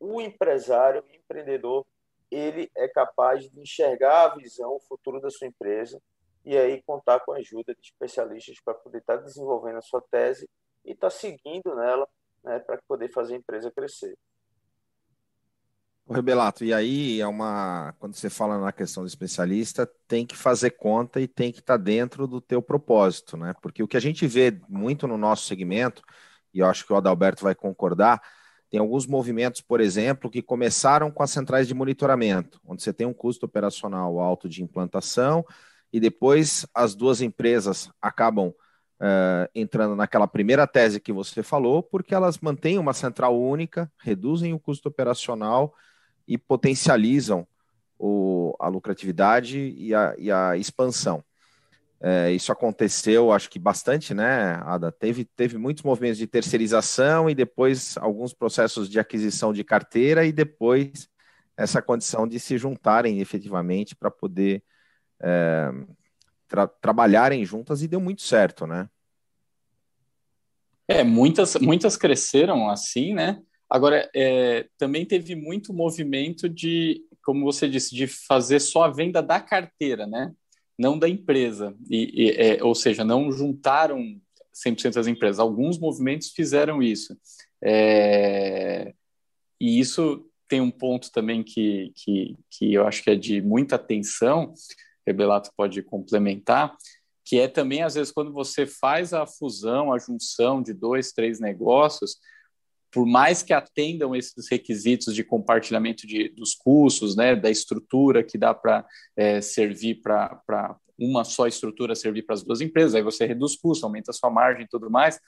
o 0.00 0.22
empresário, 0.22 1.04
o 1.04 1.14
empreendedor, 1.14 1.84
ele 2.30 2.70
é 2.74 2.88
capaz 2.88 3.46
de 3.50 3.60
enxergar 3.60 4.24
a 4.24 4.34
visão, 4.36 4.74
o 4.74 4.80
futuro 4.80 5.20
da 5.20 5.28
sua 5.28 5.48
empresa 5.48 6.00
e 6.46 6.56
aí 6.56 6.82
contar 6.86 7.20
com 7.20 7.32
a 7.32 7.36
ajuda 7.36 7.74
de 7.74 7.80
especialistas 7.82 8.58
para 8.64 8.72
poder 8.72 9.00
estar 9.00 9.16
desenvolvendo 9.16 9.76
a 9.76 9.82
sua 9.82 10.02
tese 10.10 10.48
e 10.82 10.92
está 10.92 11.10
seguindo 11.10 11.76
nela 11.76 12.08
né, 12.42 12.58
para 12.60 12.80
poder 12.88 13.10
fazer 13.10 13.34
a 13.34 13.36
empresa 13.36 13.70
crescer. 13.70 14.16
O 16.06 16.14
Rebelato, 16.14 16.64
e 16.64 16.72
aí 16.72 17.20
é 17.20 17.26
uma. 17.26 17.94
Quando 17.98 18.14
você 18.14 18.30
fala 18.30 18.58
na 18.58 18.72
questão 18.72 19.02
do 19.02 19.08
especialista, 19.08 19.86
tem 20.08 20.24
que 20.24 20.36
fazer 20.36 20.70
conta 20.70 21.20
e 21.20 21.28
tem 21.28 21.52
que 21.52 21.58
estar 21.58 21.76
tá 21.76 21.84
dentro 21.84 22.26
do 22.26 22.40
teu 22.40 22.62
propósito, 22.62 23.36
né? 23.36 23.54
Porque 23.60 23.82
o 23.82 23.88
que 23.88 23.96
a 23.96 24.00
gente 24.00 24.26
vê 24.26 24.58
muito 24.68 25.06
no 25.06 25.18
nosso 25.18 25.46
segmento, 25.46 26.00
e 26.52 26.60
eu 26.60 26.66
acho 26.66 26.86
que 26.86 26.92
o 26.92 26.96
Adalberto 26.96 27.42
vai 27.42 27.54
concordar, 27.54 28.20
tem 28.70 28.80
alguns 28.80 29.06
movimentos, 29.06 29.60
por 29.60 29.80
exemplo, 29.80 30.30
que 30.30 30.42
começaram 30.42 31.10
com 31.10 31.22
as 31.22 31.30
centrais 31.30 31.68
de 31.68 31.74
monitoramento, 31.74 32.60
onde 32.64 32.82
você 32.82 32.92
tem 32.92 33.06
um 33.06 33.14
custo 33.14 33.46
operacional 33.46 34.18
alto 34.18 34.48
de 34.48 34.62
implantação, 34.62 35.44
e 35.92 36.00
depois 36.00 36.66
as 36.74 36.94
duas 36.94 37.20
empresas 37.20 37.90
acabam 38.02 38.48
uh, 38.48 39.48
entrando 39.54 39.94
naquela 39.94 40.26
primeira 40.26 40.66
tese 40.66 41.00
que 41.00 41.12
você 41.12 41.42
falou, 41.42 41.82
porque 41.82 42.14
elas 42.14 42.38
mantêm 42.38 42.78
uma 42.78 42.92
central 42.92 43.40
única, 43.40 43.90
reduzem 44.02 44.52
o 44.52 44.58
custo 44.58 44.88
operacional 44.88 45.74
e 46.26 46.36
potencializam 46.36 47.46
o, 47.98 48.54
a 48.58 48.68
lucratividade 48.68 49.74
e 49.78 49.94
a, 49.94 50.14
e 50.18 50.30
a 50.30 50.56
expansão. 50.56 51.22
É, 52.00 52.30
isso 52.30 52.52
aconteceu, 52.52 53.32
acho 53.32 53.48
que 53.48 53.58
bastante, 53.58 54.12
né, 54.12 54.60
Ada? 54.64 54.92
Teve, 54.92 55.24
teve 55.24 55.56
muitos 55.56 55.82
movimentos 55.82 56.18
de 56.18 56.26
terceirização 56.26 57.28
e 57.30 57.34
depois 57.34 57.96
alguns 57.96 58.34
processos 58.34 58.88
de 58.88 59.00
aquisição 59.00 59.52
de 59.52 59.64
carteira 59.64 60.26
e 60.26 60.30
depois 60.30 61.08
essa 61.56 61.80
condição 61.80 62.28
de 62.28 62.38
se 62.38 62.58
juntarem 62.58 63.18
efetivamente 63.20 63.96
para 63.96 64.10
poder 64.10 64.62
é, 65.22 65.70
tra 66.46 66.66
trabalharem 66.66 67.44
juntas 67.44 67.82
e 67.82 67.88
deu 67.88 68.00
muito 68.00 68.22
certo, 68.22 68.66
né? 68.66 68.88
É, 70.86 71.02
muitas, 71.02 71.56
muitas 71.56 71.96
cresceram 71.96 72.68
assim, 72.70 73.14
né? 73.14 73.40
Agora, 73.68 74.08
é, 74.14 74.68
também 74.78 75.04
teve 75.04 75.34
muito 75.34 75.72
movimento 75.72 76.48
de, 76.48 77.02
como 77.24 77.44
você 77.44 77.68
disse, 77.68 77.94
de 77.94 78.06
fazer 78.06 78.60
só 78.60 78.84
a 78.84 78.90
venda 78.90 79.20
da 79.20 79.40
carteira, 79.40 80.06
né? 80.06 80.32
Não 80.78 80.98
da 80.98 81.08
empresa. 81.08 81.74
E, 81.88 82.26
e 82.26 82.30
é, 82.32 82.64
ou 82.64 82.74
seja, 82.74 83.04
não 83.04 83.30
juntaram 83.32 84.20
100% 84.54 84.94
das 84.94 85.06
empresas. 85.06 85.38
Alguns 85.38 85.78
movimentos 85.78 86.30
fizeram 86.30 86.82
isso. 86.82 87.16
É, 87.62 88.94
e 89.60 89.78
isso 89.78 90.28
tem 90.48 90.60
um 90.60 90.70
ponto 90.70 91.10
também 91.10 91.42
que, 91.42 91.92
que, 91.94 92.36
que 92.50 92.72
eu 92.72 92.86
acho 92.86 93.02
que 93.02 93.10
é 93.10 93.16
de 93.16 93.40
muita 93.40 93.76
atenção, 93.76 94.54
Rebelato 95.06 95.50
pode 95.56 95.82
complementar, 95.82 96.76
que 97.24 97.40
é 97.40 97.48
também, 97.48 97.82
às 97.82 97.94
vezes, 97.94 98.12
quando 98.12 98.32
você 98.32 98.66
faz 98.66 99.12
a 99.12 99.26
fusão, 99.26 99.92
a 99.92 99.98
junção 99.98 100.62
de 100.62 100.72
dois, 100.72 101.12
três 101.12 101.40
negócios, 101.40 102.18
por 102.96 103.04
mais 103.04 103.42
que 103.42 103.52
atendam 103.52 104.16
esses 104.16 104.48
requisitos 104.50 105.14
de 105.14 105.22
compartilhamento 105.22 106.06
de, 106.06 106.30
dos 106.30 106.54
custos, 106.54 107.14
né, 107.14 107.36
da 107.36 107.50
estrutura 107.50 108.24
que 108.24 108.38
dá 108.38 108.54
para 108.54 108.86
é, 109.14 109.42
servir 109.42 110.00
para 110.00 110.80
uma 110.98 111.22
só 111.22 111.46
estrutura 111.46 111.94
servir 111.94 112.22
para 112.22 112.32
as 112.32 112.42
duas 112.42 112.62
empresas, 112.62 112.94
aí 112.94 113.02
você 113.02 113.26
reduz 113.26 113.54
custos, 113.54 113.84
aumenta 113.84 114.12
a 114.12 114.14
sua 114.14 114.30
margem 114.30 114.64
e 114.64 114.66
tudo 114.66 114.90
mais, 114.90 115.20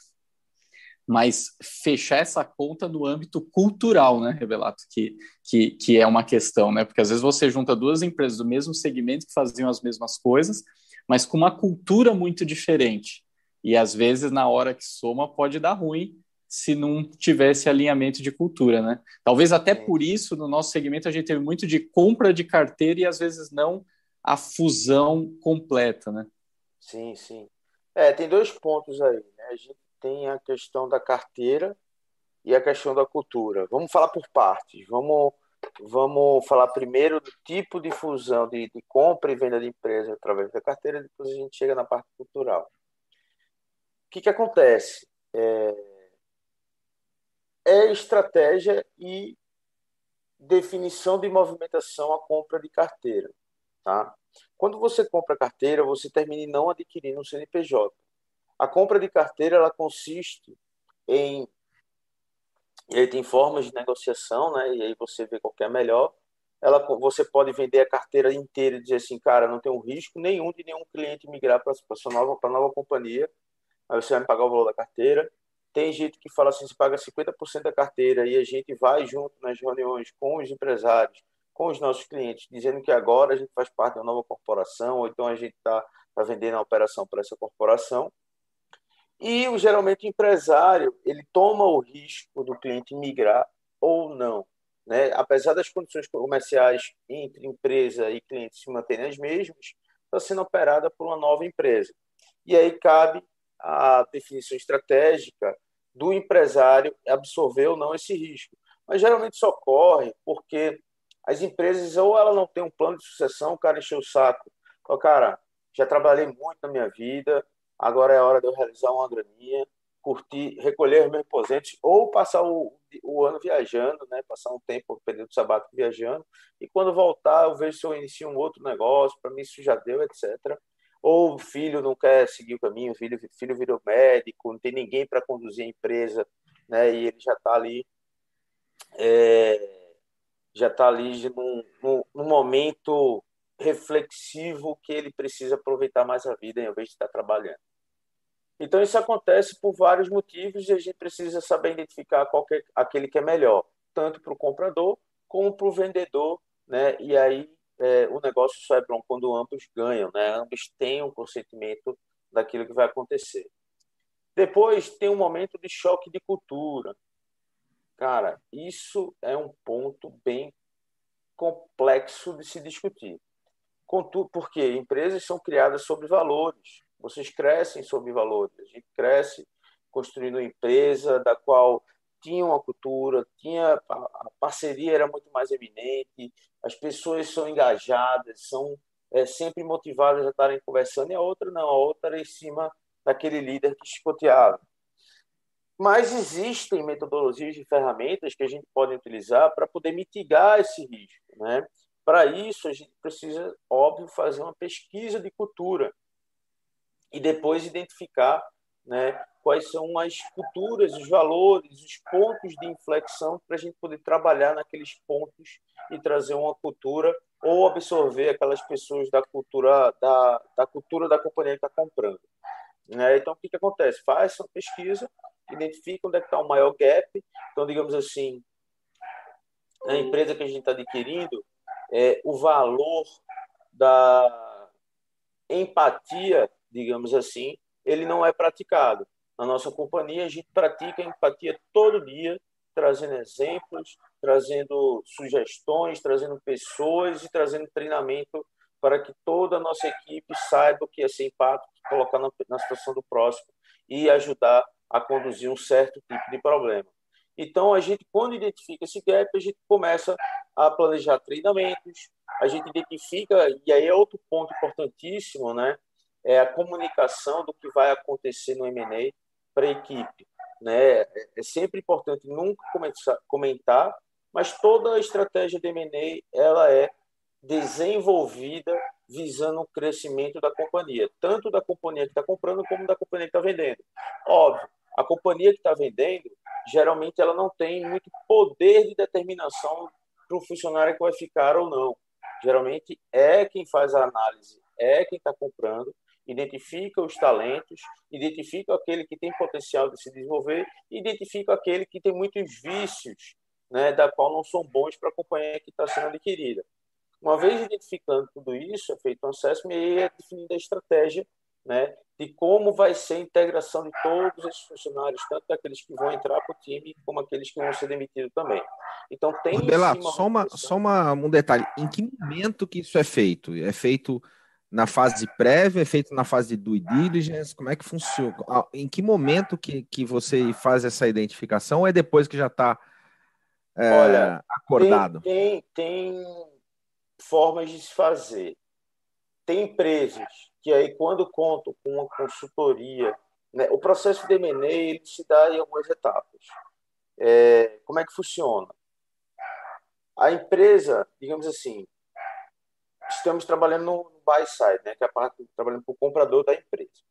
mas 1.07 1.49
fechar 1.63 2.17
essa 2.17 2.43
conta 2.43 2.89
no 2.89 3.05
âmbito 3.05 3.47
cultural, 3.53 4.19
né, 4.19 4.31
Revelato, 4.31 4.85
que, 4.91 5.19
que, 5.45 5.73
que 5.73 5.99
é 5.99 6.07
uma 6.07 6.25
questão, 6.25 6.73
né, 6.73 6.87
porque 6.87 7.03
às 7.03 7.11
vezes 7.11 7.21
você 7.21 7.51
junta 7.51 7.77
duas 7.77 8.01
empresas 8.01 8.39
do 8.39 8.47
mesmo 8.47 8.73
segmento 8.73 9.27
que 9.27 9.33
faziam 9.35 9.69
as 9.69 9.83
mesmas 9.83 10.17
coisas, 10.17 10.63
mas 11.07 11.27
com 11.27 11.37
uma 11.37 11.55
cultura 11.55 12.15
muito 12.15 12.47
diferente, 12.47 13.23
e 13.63 13.77
às 13.77 13.95
vezes 13.95 14.31
na 14.31 14.49
hora 14.49 14.73
que 14.73 14.87
soma 14.87 15.31
pode 15.31 15.61
dar 15.61 15.75
ruim, 15.75 16.19
se 16.49 16.75
não 16.75 17.03
tivesse 17.03 17.69
alinhamento 17.69 18.23
de 18.23 18.33
cultura, 18.33 18.81
né? 18.81 19.01
Talvez 19.23 19.53
até 19.53 19.75
por 19.75 20.03
isso 20.03 20.35
no 20.35 20.49
nosso 20.49 20.71
segmento 20.71 21.07
a 21.07 21.11
gente 21.11 21.27
teve 21.27 21.41
muito 21.41 21.67
de 21.67 21.79
compra 21.79 22.33
de 22.33 22.43
carteira 22.43 23.01
e 23.01 23.07
às 23.07 23.19
vezes 23.19 23.51
não 23.51 23.85
a 24.23 24.37
fusão 24.37 25.37
completa, 25.43 26.11
né? 26.11 26.27
Sim, 26.81 27.15
sim. 27.15 27.49
É, 27.95 28.13
tem 28.13 28.29
dois 28.29 28.51
pontos 28.51 29.01
aí, 29.01 29.17
né? 29.17 29.45
A 29.51 29.57
gente 29.57 29.77
tem 30.01 30.29
a 30.29 30.39
questão 30.39 30.89
da 30.89 30.99
carteira 30.99 31.77
e 32.45 32.55
a 32.55 32.61
questão 32.61 32.95
da 32.95 33.05
cultura. 33.05 33.67
Vamos 33.71 33.91
falar 33.91 34.09
por 34.09 34.27
partes. 34.33 34.87
Vamos 34.89 35.33
vamos 35.81 36.47
falar 36.47 36.69
primeiro 36.69 37.21
do 37.21 37.31
tipo 37.45 37.81
de 37.81 37.91
fusão 37.91 38.49
de, 38.49 38.71
de 38.75 38.83
compra 38.87 39.33
e 39.33 39.37
venda 39.37 39.59
de 39.59 39.67
empresa 39.67 40.13
através 40.13 40.51
da 40.53 40.61
carteira, 40.61 41.03
depois 41.03 41.31
a 41.31 41.35
gente 41.35 41.57
chega 41.57 41.75
na 41.75 41.85
parte 41.85 42.07
cultural. 42.17 42.63
O 42.63 44.11
que, 44.11 44.21
que 44.21 44.29
acontece? 44.29 45.07
É, 45.35 45.98
é 47.69 47.93
estratégia 47.93 48.85
e 48.99 49.37
definição 50.39 51.19
de 51.21 51.29
movimentação 51.29 52.13
a 52.15 52.21
compra 52.21 52.61
de 52.61 52.69
carteira. 52.69 53.31
Tá? 53.85 54.15
Quando 54.57 54.79
você 54.79 55.09
compra 55.09 55.37
carteira, 55.37 55.85
você 55.85 56.11
termina 56.11 56.51
não 56.51 56.71
adquirindo 56.71 57.21
um 57.21 57.25
CNPJ. 57.25 57.93
A 58.59 58.67
compra 58.67 58.99
de 58.99 59.09
carteira 59.09 59.57
ela 59.57 59.71
consiste 59.71 60.57
em 61.07 61.49
e 62.91 62.99
aí 62.99 63.07
tem 63.07 63.23
formas 63.23 63.67
de 63.67 63.75
negociação, 63.75 64.53
né? 64.55 64.75
E 64.75 64.83
aí 64.83 64.97
você 64.99 65.27
vê 65.27 65.39
qual 65.39 65.55
é 65.61 65.69
melhor. 65.69 66.15
Ela, 66.61 66.79
você 66.99 67.23
pode 67.23 67.53
vender 67.53 67.81
a 67.81 67.89
carteira 67.89 68.33
inteira 68.33 68.77
e 68.77 68.83
dizer 68.83 68.97
assim, 68.97 69.19
cara, 69.19 69.47
não 69.47 69.61
tem 69.61 69.71
um 69.71 69.81
risco 69.81 70.19
nenhum 70.19 70.51
de 70.53 70.65
nenhum 70.65 70.83
cliente 70.93 71.29
migrar 71.29 71.63
para 71.63 71.73
a 71.73 72.13
nova, 72.13 72.37
para 72.41 72.51
nova 72.51 72.73
companhia. 72.73 73.31
Aí 73.91 74.01
você 74.01 74.15
vai 74.15 74.25
pagar 74.25 74.45
o 74.45 74.51
valor 74.51 74.65
da 74.65 74.73
carteira. 74.73 75.31
Tem 75.79 75.93
gente 75.93 76.19
que 76.19 76.29
fala 76.29 76.49
assim, 76.49 76.67
você 76.67 76.75
paga 76.75 76.97
50% 76.97 77.63
da 77.63 77.73
carteira 77.73 78.27
e 78.27 78.37
a 78.37 78.43
gente 78.43 78.75
vai 78.75 79.07
junto 79.07 79.33
nas 79.41 79.61
reuniões 79.61 80.11
com 80.19 80.39
os 80.39 80.51
empresários, 80.51 81.23
com 81.55 81.69
os 81.69 81.79
nossos 81.79 82.05
clientes, 82.05 82.49
dizendo 82.51 82.83
que 82.83 82.91
agora 82.91 83.35
a 83.35 83.37
gente 83.37 83.53
faz 83.55 83.71
parte 83.71 83.95
de 83.95 84.01
uma 84.01 84.07
nova 84.07 84.25
corporação, 84.27 84.99
ou 84.99 85.07
então 85.07 85.29
a 85.29 85.37
gente 85.37 85.55
está 85.55 85.81
tá 86.17 86.25
vendendo 86.25 86.57
a 86.57 86.61
operação 86.61 87.07
para 87.07 87.21
essa 87.21 87.37
corporação. 87.37 88.13
E 89.21 89.57
geralmente 89.57 90.05
o 90.05 90.09
empresário 90.09 90.93
ele 91.07 91.25
toma 91.33 91.63
o 91.63 91.79
risco 91.79 92.43
do 92.43 92.59
cliente 92.59 92.97
migrar 92.97 93.47
ou 93.81 94.13
não. 94.17 94.45
Né? 94.85 95.13
Apesar 95.13 95.55
das 95.55 95.69
condições 95.69 96.09
comerciais 96.09 96.91
entre 97.09 97.47
empresa 97.47 98.11
e 98.11 98.21
cliente 98.21 98.59
se 98.59 98.69
manterem 98.69 99.07
as 99.07 99.17
mesmas, 99.17 99.75
está 100.07 100.19
sendo 100.19 100.43
operada 100.43 100.91
por 100.91 101.07
uma 101.07 101.17
nova 101.17 101.45
empresa. 101.45 101.95
E 102.45 102.57
aí 102.57 102.77
cabe 102.81 103.23
a 103.61 104.05
definição 104.13 104.57
estratégica 104.57 105.57
do 105.99 106.13
empresário 106.13 106.95
absorver 107.07 107.67
ou 107.67 107.77
não 107.77 107.95
esse 107.95 108.15
risco. 108.15 108.57
Mas 108.87 109.01
geralmente 109.01 109.35
isso 109.35 109.47
ocorre 109.47 110.15
porque 110.25 110.81
as 111.27 111.43
empresas 111.43 111.97
ou 111.97 112.17
ela 112.17 112.33
não 112.33 112.47
tem 112.47 112.63
um 112.63 112.71
plano 112.71 112.97
de 112.97 113.05
sucessão, 113.05 113.53
o 113.53 113.59
cara 113.59 113.79
encheu 113.79 113.99
o 113.99 114.05
saco. 114.05 114.51
Fala, 114.87 114.99
cara, 114.99 115.41
já 115.77 115.85
trabalhei 115.85 116.27
muito 116.27 116.59
na 116.63 116.69
minha 116.71 116.89
vida, 116.89 117.45
agora 117.79 118.15
é 118.15 118.21
hora 118.21 118.41
de 118.41 118.47
eu 118.47 118.53
realizar 118.53 118.91
uma 118.91 119.09
graninha, 119.09 119.67
curtir, 120.01 120.57
recolher 120.61 121.05
os 121.05 121.11
meus 121.11 121.25
aposentos 121.27 121.77
ou 121.83 122.11
passar 122.11 122.43
o, 122.43 122.79
o 123.03 123.27
ano 123.27 123.39
viajando, 123.41 124.07
né? 124.11 124.23
passar 124.27 124.51
um 124.55 124.61
tempo, 124.67 124.95
um 124.95 125.01
período 125.05 125.35
sabático 125.35 125.77
viajando, 125.77 126.25
e 126.61 126.69
quando 126.69 126.95
voltar 126.95 127.45
eu 127.45 127.57
vejo 127.57 127.77
se 127.77 127.87
eu 127.87 127.95
inicio 127.95 128.29
um 128.29 128.37
outro 128.37 128.63
negócio, 128.63 129.19
para 129.21 129.31
mim 129.33 129.43
isso 129.43 129.63
já 129.63 129.75
deu, 129.75 130.01
etc 130.03 130.59
ou 131.03 131.35
o 131.35 131.39
filho 131.39 131.81
não 131.81 131.95
quer 131.95 132.29
seguir 132.29 132.55
o 132.55 132.61
caminho, 132.61 132.93
o 132.93 132.95
filho, 132.95 133.19
filho 133.39 133.57
virou 133.57 133.81
médico, 133.87 134.53
não 134.53 134.59
tem 134.59 134.73
ninguém 134.73 135.07
para 135.07 135.23
conduzir 135.23 135.65
a 135.65 135.69
empresa, 135.69 136.27
né? 136.69 136.93
E 136.93 137.07
ele 137.07 137.19
já 137.21 137.33
está 137.33 137.55
ali, 137.55 137.87
é, 138.99 139.91
já 140.55 140.69
está 140.69 140.89
ali 140.89 141.29
num, 141.31 141.65
num, 141.83 142.05
num, 142.15 142.25
momento 142.25 143.25
reflexivo 143.59 144.79
que 144.83 144.93
ele 144.93 145.13
precisa 145.13 145.55
aproveitar 145.55 146.05
mais 146.05 146.27
a 146.27 146.35
vida 146.35 146.61
em 146.61 146.73
vez 146.73 146.89
de 146.89 146.95
estar 146.95 147.09
trabalhando. 147.09 147.59
Então 148.61 148.83
isso 148.83 148.99
acontece 148.99 149.59
por 149.61 149.75
vários 149.75 150.09
motivos 150.09 150.69
e 150.69 150.73
a 150.73 150.79
gente 150.79 150.97
precisa 150.99 151.41
saber 151.41 151.73
identificar 151.73 152.27
qual 152.27 152.45
que 152.45 152.57
é 152.57 152.63
aquele 152.75 153.09
que 153.09 153.19
é 153.19 153.23
melhor, 153.23 153.65
tanto 153.95 154.21
para 154.21 154.33
o 154.33 154.37
comprador 154.37 154.99
como 155.29 155.57
para 155.57 155.67
o 155.69 155.73
vendedor, 155.73 156.41
né? 156.67 156.97
E 156.99 157.17
aí 157.17 157.49
é, 157.81 158.09
o 158.09 158.21
negócio 158.21 158.59
só 158.63 158.77
é 158.77 158.85
bom 158.87 159.03
quando 159.07 159.35
ambos 159.35 159.69
ganham, 159.75 160.11
né? 160.13 160.35
Ambos 160.35 160.73
têm 160.79 161.03
um 161.03 161.11
consentimento 161.11 161.99
daquilo 162.33 162.67
que 162.67 162.73
vai 162.73 162.87
acontecer. 162.87 163.49
Depois 164.35 164.91
tem 164.97 165.09
um 165.09 165.17
momento 165.17 165.59
de 165.59 165.69
choque 165.69 166.11
de 166.11 166.21
cultura. 166.21 166.95
Cara, 167.97 168.41
isso 168.53 169.15
é 169.21 169.37
um 169.37 169.53
ponto 169.65 170.13
bem 170.25 170.55
complexo 171.37 172.37
de 172.37 172.45
se 172.45 172.61
discutir. 172.61 173.21
Contudo, 173.87 174.29
porque 174.33 174.77
empresas 174.77 175.25
são 175.25 175.39
criadas 175.39 175.83
sobre 175.83 176.07
valores. 176.07 176.83
Vocês 176.99 177.31
crescem 177.31 177.83
sobre 177.83 178.13
valores. 178.13 178.59
A 178.59 178.65
gente 178.65 178.87
cresce 178.97 179.47
construindo 179.91 180.35
uma 180.35 180.45
empresa 180.45 181.19
da 181.21 181.35
qual 181.35 181.83
tinha 182.21 182.45
uma 182.45 182.61
cultura, 182.61 183.27
tinha 183.37 183.75
a 183.89 184.31
parceria 184.41 184.95
era 184.95 185.07
muito 185.07 185.31
mais 185.33 185.51
eminente, 185.51 186.33
as 186.63 186.75
pessoas 186.75 187.29
são 187.31 187.49
engajadas, 187.49 188.49
são 188.49 188.77
é, 189.13 189.25
sempre 189.25 189.65
motivadas 189.65 190.27
a 190.27 190.31
estarem 190.31 190.61
conversando, 190.65 191.13
e 191.13 191.15
a 191.15 191.21
outra 191.21 191.51
não, 191.51 191.69
a 191.69 191.77
outra 191.77 192.11
era 192.11 192.21
em 192.21 192.25
cima 192.25 192.71
daquele 193.05 193.41
líder 193.41 193.75
que 193.77 193.87
chicoteava. 193.87 194.61
Mas 195.79 196.13
existem 196.13 196.85
metodologias 196.85 197.57
e 197.57 197.65
ferramentas 197.65 198.35
que 198.35 198.43
a 198.43 198.49
gente 198.49 198.67
pode 198.75 198.95
utilizar 198.95 199.55
para 199.55 199.67
poder 199.67 199.93
mitigar 199.93 200.59
esse 200.59 200.85
risco. 200.85 201.37
Né? 201.37 201.65
Para 202.05 202.27
isso, 202.27 202.67
a 202.69 202.73
gente 202.73 202.93
precisa, 203.01 203.57
óbvio, 203.71 204.09
fazer 204.09 204.43
uma 204.43 204.55
pesquisa 204.55 205.21
de 205.21 205.31
cultura 205.31 205.95
e 207.13 207.21
depois 207.21 207.65
identificar 207.65 208.45
né, 208.85 209.25
quais 209.49 209.71
são 209.71 209.99
as 209.99 210.15
culturas, 210.35 210.93
os 210.93 211.09
valores, 211.09 211.73
os 211.83 212.03
pontos 212.11 212.55
de 212.61 212.67
inflexão 212.67 213.41
para 213.49 213.57
a 213.57 213.59
gente 213.59 213.75
poder 213.81 213.97
trabalhar 213.97 214.55
naqueles 214.55 215.01
pontos 215.07 215.59
e 215.91 215.99
trazer 215.99 216.35
uma 216.35 216.55
cultura 216.55 217.17
ou 217.43 217.67
absorver 217.67 218.29
aquelas 218.29 218.61
pessoas 218.67 219.09
da 219.09 219.23
cultura 219.23 219.91
da, 220.03 220.43
da 220.55 220.67
cultura 220.67 221.09
da 221.09 221.19
companhia 221.19 221.59
que 221.59 221.65
está 221.65 221.71
comprando. 221.71 222.21
Né? 222.87 223.17
Então, 223.17 223.33
o 223.33 223.37
que, 223.37 223.49
que 223.49 223.57
acontece? 223.57 224.03
Faz 224.05 224.39
uma 224.39 224.49
pesquisa, 224.53 225.11
identifica 225.51 226.09
onde 226.09 226.19
é 226.19 226.21
está 226.21 226.39
o 226.39 226.47
maior 226.47 226.75
gap. 226.79 227.09
Então, 227.53 227.67
digamos 227.67 227.95
assim, 227.95 228.45
a 229.87 229.95
empresa 229.95 230.35
que 230.35 230.43
a 230.43 230.47
gente 230.47 230.59
está 230.59 230.73
adquirindo, 230.73 231.43
é, 231.91 232.21
o 232.23 232.37
valor 232.37 233.07
da 233.73 234.69
empatia, 235.49 236.51
digamos 236.71 237.15
assim, 237.15 237.57
ele 237.83 238.05
não 238.05 238.27
é 238.27 238.31
praticado. 238.31 239.09
Na 239.39 239.47
nossa 239.47 239.71
companhia, 239.71 240.25
a 240.25 240.29
gente 240.29 240.49
pratica 240.53 241.01
empatia 241.01 241.59
todo 241.73 242.05
dia, 242.05 242.41
trazendo 242.75 243.15
exemplos, 243.15 243.97
trazendo 244.21 245.03
sugestões, 245.07 246.01
trazendo 246.01 246.41
pessoas 246.45 247.23
e 247.23 247.29
trazendo 247.31 247.69
treinamento 247.73 248.45
para 248.81 249.01
que 249.01 249.13
toda 249.25 249.57
a 249.57 249.61
nossa 249.61 249.87
equipe 249.87 250.35
saiba 250.49 250.79
o 250.83 250.89
que 250.89 251.03
é 251.03 251.09
ser 251.09 251.27
empático, 251.27 251.73
colocar 251.89 252.19
na, 252.19 252.31
na 252.49 252.59
situação 252.59 252.95
do 252.95 253.03
próximo 253.03 253.47
e 253.89 254.11
ajudar 254.11 254.65
a 254.91 255.01
conduzir 255.01 255.51
um 255.51 255.57
certo 255.57 256.01
tipo 256.09 256.31
de 256.31 256.41
problema. 256.41 256.89
Então, 257.37 257.73
a 257.73 257.81
gente, 257.81 258.05
quando 258.11 258.35
identifica 258.35 258.85
esse 258.85 259.01
gap, 259.07 259.31
a 259.35 259.39
gente 259.39 259.57
começa 259.69 260.17
a 260.57 260.71
planejar 260.71 261.21
treinamentos, 261.21 262.11
a 262.41 262.49
gente 262.49 262.69
identifica, 262.69 263.49
e 263.65 263.73
aí 263.73 263.87
é 263.87 263.95
outro 263.95 264.19
ponto 264.29 264.53
importantíssimo, 264.55 265.55
né? 265.55 265.77
É 266.25 266.41
a 266.41 266.53
comunicação 266.53 267.45
do 267.45 267.55
que 267.55 267.71
vai 267.71 267.93
acontecer 267.93 268.57
no 268.57 268.67
M&A 268.67 269.13
para 269.59 269.67
a 269.67 269.73
equipe. 269.73 270.25
Né? 270.63 271.01
É 271.37 271.43
sempre 271.43 271.81
importante 271.81 272.29
nunca 272.29 272.63
comentar, 273.27 273.93
mas 274.33 274.57
toda 274.61 274.95
a 274.95 275.01
estratégia 275.01 275.59
de 275.59 275.67
M&A 275.67 276.21
ela 276.33 276.71
é 276.71 276.89
desenvolvida 277.43 278.73
visando 279.09 279.61
o 279.61 279.67
crescimento 279.67 280.41
da 280.41 280.53
companhia, 280.53 281.11
tanto 281.21 281.51
da 281.51 281.61
companhia 281.61 282.05
que 282.05 282.11
está 282.11 282.23
comprando 282.23 282.63
como 282.69 282.87
da 282.87 282.95
companhia 282.95 283.27
que 283.27 283.37
está 283.37 283.41
vendendo. 283.41 283.83
Óbvio, 284.29 284.69
a 284.97 285.03
companhia 285.03 285.51
que 285.51 285.59
está 285.59 285.75
vendendo, 285.75 286.31
geralmente 286.69 287.21
ela 287.21 287.35
não 287.35 287.51
tem 287.59 287.85
muito 287.85 288.09
poder 288.29 288.87
de 288.87 288.95
determinação 288.95 289.91
para 290.29 290.39
o 290.39 290.45
funcionário 290.47 290.95
que 290.95 291.01
vai 291.01 291.13
ficar 291.15 291.57
ou 291.57 291.69
não. 291.69 291.97
Geralmente 292.45 292.97
é 293.11 293.45
quem 293.45 293.67
faz 293.67 293.93
a 293.93 294.05
análise, 294.05 294.61
é 294.79 295.05
quem 295.05 295.17
está 295.19 295.33
comprando, 295.33 295.93
identifica 296.29 297.03
os 297.03 297.15
talentos, 297.15 297.81
identifica 298.13 298.75
aquele 298.75 299.07
que 299.07 299.17
tem 299.17 299.33
potencial 299.39 299.91
de 299.91 300.01
se 300.01 300.11
desenvolver, 300.13 300.67
identifica 300.91 301.55
aquele 301.55 301.87
que 301.87 302.01
tem 302.01 302.13
muitos 302.13 302.61
vícios, 302.63 303.35
né, 303.71 303.93
da 303.93 304.11
qual 304.11 304.33
não 304.33 304.45
são 304.45 304.63
bons 304.63 304.97
para 304.97 305.09
a 305.09 305.13
companhia 305.13 305.61
que 305.61 305.71
está 305.71 305.87
sendo 305.87 306.09
adquirida. 306.09 306.65
Uma 307.21 307.37
vez 307.37 307.63
identificando 307.63 308.29
tudo 308.33 308.55
isso, 308.55 308.93
é 308.93 308.97
feito 308.99 309.25
um 309.25 309.31
assessment 309.31 309.75
e 309.75 309.99
é 309.99 310.11
definida 310.17 310.55
a 310.55 310.57
estratégia 310.57 311.27
né, 311.69 311.95
de 312.19 312.33
como 312.33 312.73
vai 312.73 312.95
ser 312.95 313.15
a 313.15 313.21
integração 313.21 313.85
de 313.85 313.91
todos 314.03 314.45
esses 314.45 314.63
funcionários, 314.63 315.21
tanto 315.29 315.45
daqueles 315.49 315.85
que 315.85 315.95
vão 315.95 316.11
entrar 316.11 316.41
para 316.41 316.57
o 316.57 316.59
time, 316.61 316.97
como 317.05 317.21
aqueles 317.21 317.53
que 317.53 317.61
vão 317.61 317.73
ser 317.73 317.89
demitidos 317.89 318.33
também. 318.35 318.63
Então, 319.11 319.33
tem. 319.43 319.65
Bela, 319.65 319.95
só, 320.01 320.27
uma, 320.27 320.49
só 320.49 320.77
uma, 320.77 321.13
um 321.13 321.29
detalhe: 321.29 321.65
em 321.77 321.89
que 321.89 322.09
momento 322.19 322.67
que 322.67 322.81
isso 322.81 322.99
é 322.99 323.05
feito? 323.05 323.55
É 323.55 323.73
feito 323.73 324.21
na 324.71 324.87
fase 324.87 325.27
prévia, 325.37 325.83
é 325.83 325.85
feito 325.85 326.15
na 326.15 326.25
fase 326.25 326.49
de 326.49 326.57
due 326.57 326.81
diligence? 326.81 327.55
Como 327.55 327.71
é 327.71 327.77
que 327.77 327.85
funciona? 327.85 328.37
Em 328.73 328.89
que 328.89 329.01
momento 329.01 329.57
que, 329.57 329.83
que 329.85 330.05
você 330.05 330.53
faz 330.53 330.85
essa 330.85 331.09
identificação 331.09 331.81
ou 331.81 331.87
é 331.87 331.93
depois 331.93 332.29
que 332.29 332.37
já 332.37 332.49
está 332.49 332.79
é, 333.77 334.41
acordado? 334.49 335.21
Tem, 335.23 335.65
tem, 335.75 336.13
tem 336.13 336.25
formas 337.23 337.71
de 337.71 337.81
se 337.81 337.95
fazer. 337.95 338.57
Tem 339.47 339.63
empresas 339.63 340.29
que 340.63 340.73
aí, 340.73 340.95
quando 340.95 341.29
contam 341.31 341.75
com 341.83 341.93
uma 341.93 342.09
consultoria, 342.09 343.17
né, 343.53 343.69
o 343.71 343.79
processo 343.79 344.27
de 344.27 344.35
M&A 344.35 345.01
se 345.05 345.25
dá 345.27 345.51
em 345.51 345.59
algumas 345.59 345.89
etapas. 345.89 346.41
É, 347.19 347.81
como 347.85 347.99
é 347.99 348.05
que 348.05 348.13
funciona? 348.13 348.69
A 350.19 350.31
empresa, 350.31 351.09
digamos 351.21 351.47
assim, 351.47 351.87
estamos 353.09 353.45
trabalhando 353.45 353.85
no 353.85 354.13
buy 354.25 354.47
side, 354.47 354.81
né, 354.85 354.95
que 354.95 355.05
é 355.05 355.07
a 355.07 355.13
parte 355.13 355.45
trabalhando 355.57 355.83
para 355.83 355.93
o 355.93 355.97
comprador 355.97 356.45
da 356.45 356.55
empresa. 356.55 357.03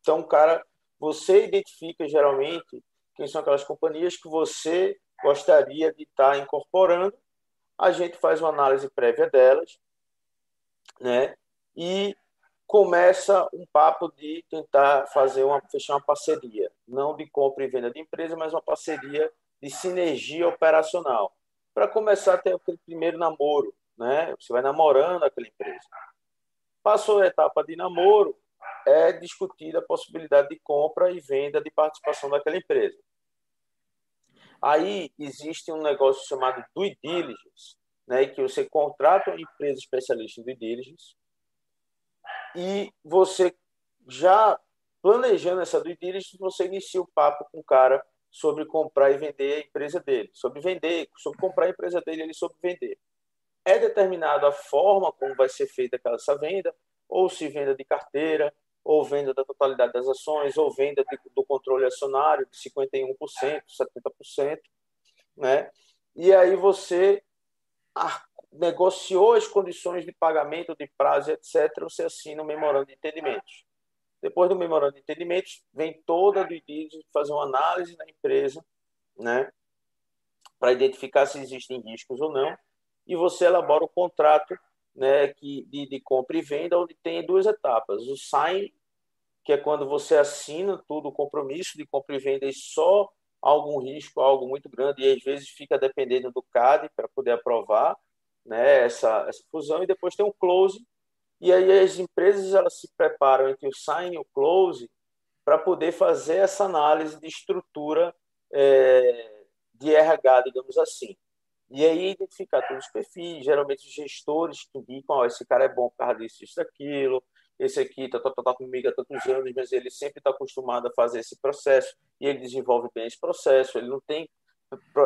Então, 0.00 0.22
cara, 0.22 0.64
você 0.98 1.44
identifica 1.44 2.08
geralmente 2.08 2.82
quem 3.14 3.26
são 3.26 3.40
aquelas 3.40 3.64
companhias 3.64 4.16
que 4.16 4.28
você 4.28 4.98
gostaria 5.22 5.92
de 5.92 6.04
estar 6.04 6.38
incorporando. 6.38 7.16
A 7.78 7.90
gente 7.90 8.16
faz 8.16 8.40
uma 8.40 8.50
análise 8.50 8.88
prévia 8.90 9.28
delas, 9.28 9.78
né? 11.00 11.34
E 11.74 12.16
começa 12.66 13.48
um 13.52 13.64
papo 13.72 14.10
de 14.12 14.44
tentar 14.50 15.06
fazer 15.08 15.44
uma 15.44 15.60
fechar 15.70 15.94
uma 15.94 16.02
parceria, 16.02 16.70
não 16.86 17.16
de 17.16 17.28
compra 17.28 17.64
e 17.64 17.68
venda 17.68 17.90
de 17.90 18.00
empresa, 18.00 18.36
mas 18.36 18.52
uma 18.52 18.62
parceria 18.62 19.32
de 19.62 19.70
sinergia 19.70 20.48
operacional, 20.48 21.34
para 21.72 21.88
começar 21.88 22.34
a 22.34 22.38
ter 22.38 22.54
aquele 22.54 22.78
primeiro 22.84 23.18
namoro, 23.18 23.72
né? 23.96 24.34
Você 24.38 24.52
vai 24.52 24.62
namorando 24.62 25.22
aquela 25.24 25.46
empresa. 25.46 25.88
Passou 26.82 27.20
a 27.20 27.26
etapa 27.26 27.64
de 27.64 27.76
namoro, 27.76 28.36
é 28.86 29.12
discutida 29.12 29.78
a 29.78 29.82
possibilidade 29.82 30.48
de 30.48 30.60
compra 30.60 31.10
e 31.10 31.20
venda 31.20 31.60
de 31.60 31.70
participação 31.70 32.30
daquela 32.30 32.56
empresa. 32.56 32.96
Aí 34.62 35.10
existe 35.18 35.70
um 35.72 35.82
negócio 35.82 36.26
chamado 36.26 36.64
due 36.74 36.96
diligence, 37.02 37.76
né, 38.06 38.26
que 38.26 38.40
você 38.40 38.68
contrata 38.68 39.30
uma 39.30 39.40
empresa 39.40 39.78
especialista 39.78 40.40
em 40.40 40.44
due 40.44 40.56
diligence 40.56 41.16
e 42.54 42.90
você 43.04 43.54
já 44.08 44.58
planejando 45.02 45.60
essa 45.60 45.80
due 45.80 45.96
diligence, 45.96 46.36
você 46.38 46.66
inicia 46.66 47.00
o 47.00 47.06
papo 47.06 47.46
com 47.52 47.60
o 47.60 47.64
cara 47.64 48.04
sobre 48.30 48.66
comprar 48.66 49.10
e 49.10 49.18
vender 49.18 49.54
a 49.54 49.60
empresa 49.60 50.00
dele, 50.00 50.30
sobre 50.32 50.60
vender, 50.60 51.08
sobre 51.16 51.38
comprar 51.38 51.66
a 51.66 51.70
empresa 51.70 52.00
dele, 52.00 52.22
ele 52.22 52.34
sobre 52.34 52.56
vender. 52.60 52.98
É 53.66 53.80
determinada 53.80 54.46
a 54.46 54.52
forma 54.52 55.12
como 55.12 55.34
vai 55.34 55.48
ser 55.48 55.66
feita 55.66 56.00
essa 56.14 56.38
venda, 56.38 56.72
ou 57.08 57.28
se 57.28 57.48
venda 57.48 57.74
de 57.74 57.84
carteira, 57.84 58.54
ou 58.84 59.04
venda 59.04 59.34
da 59.34 59.44
totalidade 59.44 59.92
das 59.92 60.06
ações, 60.06 60.56
ou 60.56 60.72
venda 60.72 61.04
de, 61.04 61.18
do 61.34 61.44
controle 61.44 61.84
acionário 61.84 62.46
de 62.46 62.56
51%, 62.56 63.16
70%, 63.68 64.60
né? 65.36 65.68
E 66.14 66.32
aí 66.32 66.54
você 66.54 67.20
negociou 68.52 69.32
as 69.32 69.48
condições 69.48 70.04
de 70.04 70.12
pagamento, 70.12 70.76
de 70.76 70.88
prazo, 70.96 71.32
etc., 71.32 71.72
você 71.80 72.04
assina 72.04 72.42
o 72.42 72.44
um 72.44 72.48
memorando 72.48 72.86
de 72.86 72.94
entendimentos. 72.94 73.64
Depois 74.22 74.48
do 74.48 74.56
memorando 74.56 74.94
de 74.94 75.00
entendimentos, 75.00 75.64
vem 75.74 76.00
toda 76.06 76.42
a 76.42 76.44
diligence, 76.44 77.04
fazer 77.12 77.32
uma 77.32 77.44
análise 77.44 77.96
na 77.96 78.08
empresa, 78.08 78.64
né, 79.18 79.50
para 80.58 80.72
identificar 80.72 81.26
se 81.26 81.40
existem 81.40 81.80
riscos 81.80 82.20
ou 82.20 82.32
não, 82.32 82.56
e 83.06 83.14
você 83.16 83.46
elabora 83.46 83.84
o 83.84 83.88
contrato 83.88 84.58
né, 84.94 85.28
que, 85.28 85.64
de, 85.66 85.86
de 85.86 86.00
compra 86.00 86.36
e 86.36 86.42
venda, 86.42 86.78
onde 86.78 86.94
tem 87.02 87.24
duas 87.24 87.46
etapas. 87.46 88.02
O 88.08 88.16
sign, 88.16 88.72
que 89.44 89.52
é 89.52 89.56
quando 89.56 89.86
você 89.86 90.16
assina 90.16 90.82
tudo 90.88 91.08
o 91.08 91.12
compromisso 91.12 91.76
de 91.76 91.86
compra 91.86 92.16
e 92.16 92.18
venda 92.18 92.46
e 92.46 92.52
só 92.52 93.08
algum 93.40 93.78
risco, 93.78 94.20
algo 94.20 94.48
muito 94.48 94.68
grande, 94.68 95.02
e 95.02 95.12
às 95.12 95.22
vezes 95.22 95.48
fica 95.50 95.78
dependendo 95.78 96.32
do 96.32 96.42
CAD 96.42 96.90
para 96.96 97.08
poder 97.08 97.32
aprovar, 97.32 97.96
né, 98.44 98.84
essa, 98.84 99.26
essa 99.28 99.42
fusão, 99.50 99.82
e 99.82 99.86
depois 99.86 100.16
tem 100.16 100.24
um 100.24 100.32
close, 100.32 100.84
e 101.40 101.52
aí 101.52 101.78
as 101.80 101.98
empresas 101.98 102.54
elas 102.54 102.80
se 102.80 102.88
preparam 102.96 103.48
entre 103.48 103.68
o 103.68 103.74
sign 103.74 104.16
e 104.16 104.18
o 104.18 104.24
close 104.32 104.90
para 105.44 105.58
poder 105.58 105.92
fazer 105.92 106.36
essa 106.36 106.64
análise 106.64 107.20
de 107.20 107.26
estrutura 107.26 108.14
é, 108.52 109.44
de 109.74 109.94
RH, 109.94 110.40
digamos 110.42 110.78
assim. 110.78 111.16
E 111.70 111.84
aí 111.84 112.10
identificar 112.10 112.62
todos 112.62 112.84
os 112.84 112.92
perfis, 112.92 113.44
geralmente 113.44 113.86
os 113.86 113.92
gestores 113.92 114.68
que 114.70 114.78
indicam, 114.78 115.16
oh, 115.16 115.24
esse 115.24 115.44
cara 115.44 115.64
é 115.64 115.68
bom 115.68 115.88
por 115.88 115.96
causa 115.96 116.18
disso, 116.20 116.44
isso, 116.44 116.60
aquilo, 116.60 117.22
esse 117.58 117.80
aqui 117.80 118.02
está 118.02 118.20
tá, 118.20 118.30
tá, 118.30 118.42
tá 118.42 118.54
comigo 118.54 118.88
há 118.88 118.92
tantos 118.92 119.24
anos, 119.26 119.52
mas 119.54 119.72
ele 119.72 119.90
sempre 119.90 120.18
está 120.18 120.30
acostumado 120.30 120.86
a 120.86 120.92
fazer 120.94 121.20
esse 121.20 121.36
processo 121.40 121.96
e 122.20 122.26
ele 122.26 122.38
desenvolve 122.38 122.88
bem 122.94 123.06
esse 123.06 123.18
processo, 123.18 123.78
ele 123.78 123.88
não 123.88 124.00
tem 124.06 124.28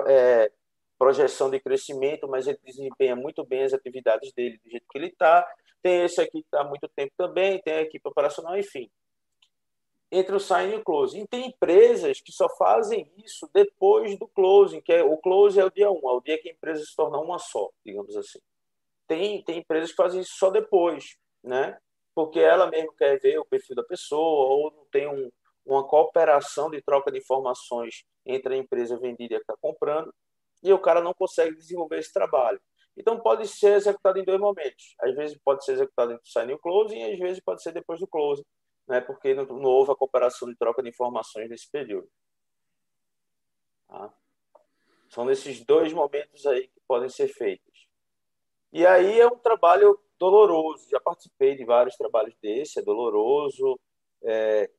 é, 0.06 0.50
projeção 0.98 1.48
de 1.48 1.58
crescimento, 1.60 2.28
mas 2.28 2.46
ele 2.46 2.58
desempenha 2.62 3.16
muito 3.16 3.44
bem 3.44 3.62
as 3.62 3.72
atividades 3.72 4.32
dele 4.34 4.60
do 4.62 4.70
jeito 4.70 4.86
que 4.90 4.98
ele 4.98 5.06
está. 5.06 5.46
Tem 5.82 6.02
esse 6.02 6.20
aqui 6.20 6.42
que 6.42 6.46
está 6.46 6.60
há 6.60 6.64
muito 6.64 6.86
tempo 6.94 7.12
também, 7.16 7.58
tem 7.62 7.74
a 7.74 7.80
equipe 7.80 8.06
operacional, 8.06 8.58
enfim. 8.58 8.90
Entre 10.10 10.34
o 10.34 10.40
sign 10.40 10.74
e 10.74 10.76
o 10.76 10.84
closing. 10.84 11.22
E 11.22 11.28
tem 11.28 11.46
empresas 11.48 12.20
que 12.20 12.32
só 12.32 12.48
fazem 12.56 13.10
isso 13.16 13.48
depois 13.54 14.18
do 14.18 14.26
closing, 14.26 14.80
que 14.80 14.92
é 14.92 15.02
o 15.02 15.16
closing 15.16 15.60
é 15.60 15.64
o 15.64 15.70
dia 15.70 15.90
1, 15.90 15.96
é 15.96 16.12
o 16.12 16.20
dia 16.20 16.38
que 16.40 16.48
a 16.48 16.52
empresa 16.52 16.84
se 16.84 16.96
torna 16.96 17.18
uma 17.18 17.38
só, 17.38 17.70
digamos 17.84 18.16
assim. 18.16 18.40
Tem, 19.06 19.42
tem 19.42 19.58
empresas 19.58 19.90
que 19.90 19.96
fazem 19.96 20.20
isso 20.20 20.34
só 20.36 20.50
depois, 20.50 21.16
né? 21.42 21.78
Porque 22.14 22.40
ela 22.40 22.68
mesmo 22.68 22.92
quer 22.94 23.18
ver 23.20 23.38
o 23.38 23.44
perfil 23.44 23.76
da 23.76 23.84
pessoa 23.84 24.48
ou 24.48 24.72
não 24.72 24.84
tem 24.86 25.08
um, 25.08 25.30
uma 25.64 25.86
cooperação 25.86 26.70
de 26.70 26.82
troca 26.82 27.10
de 27.10 27.18
informações 27.18 28.04
entre 28.26 28.54
a 28.54 28.58
empresa 28.58 28.98
vendida 28.98 29.34
e 29.34 29.36
a 29.36 29.38
que 29.38 29.44
está 29.44 29.56
comprando, 29.60 30.12
e 30.62 30.72
o 30.72 30.78
cara 30.78 31.00
não 31.00 31.14
consegue 31.14 31.56
desenvolver 31.56 31.98
esse 31.98 32.12
trabalho. 32.12 32.60
Então, 32.96 33.18
pode 33.18 33.46
ser 33.48 33.76
executado 33.76 34.18
em 34.18 34.24
dois 34.24 34.38
momentos. 34.38 34.94
Às 35.00 35.14
vezes 35.14 35.38
pode 35.42 35.64
ser 35.64 35.72
executado 35.72 36.12
entre 36.12 36.28
o 36.28 36.30
sign 36.30 36.52
e 36.52 36.54
o 36.54 36.58
closing, 36.58 36.98
e 36.98 37.12
às 37.12 37.18
vezes 37.18 37.42
pode 37.42 37.62
ser 37.62 37.72
depois 37.72 37.98
do 37.98 38.06
closing 38.06 38.44
né, 38.88 39.00
porque 39.00 39.34
não, 39.34 39.44
não 39.44 39.70
houve 39.70 39.92
a 39.92 39.96
cooperação 39.96 40.48
de 40.48 40.56
troca 40.56 40.82
de 40.82 40.88
informações 40.88 41.48
nesse 41.48 41.70
período. 41.70 42.08
Tá? 43.86 44.12
São 45.08 45.24
nesses 45.24 45.64
dois 45.64 45.92
momentos 45.92 46.46
aí 46.46 46.68
que 46.68 46.80
podem 46.86 47.08
ser 47.08 47.28
feitos. 47.28 47.88
E 48.72 48.86
aí 48.86 49.20
é 49.20 49.26
um 49.26 49.38
trabalho 49.38 49.98
doloroso. 50.18 50.88
Já 50.88 51.00
participei 51.00 51.56
de 51.56 51.64
vários 51.64 51.96
trabalhos 51.96 52.36
desse, 52.40 52.78
é 52.78 52.82
doloroso. 52.82 53.78
É, 54.22 54.70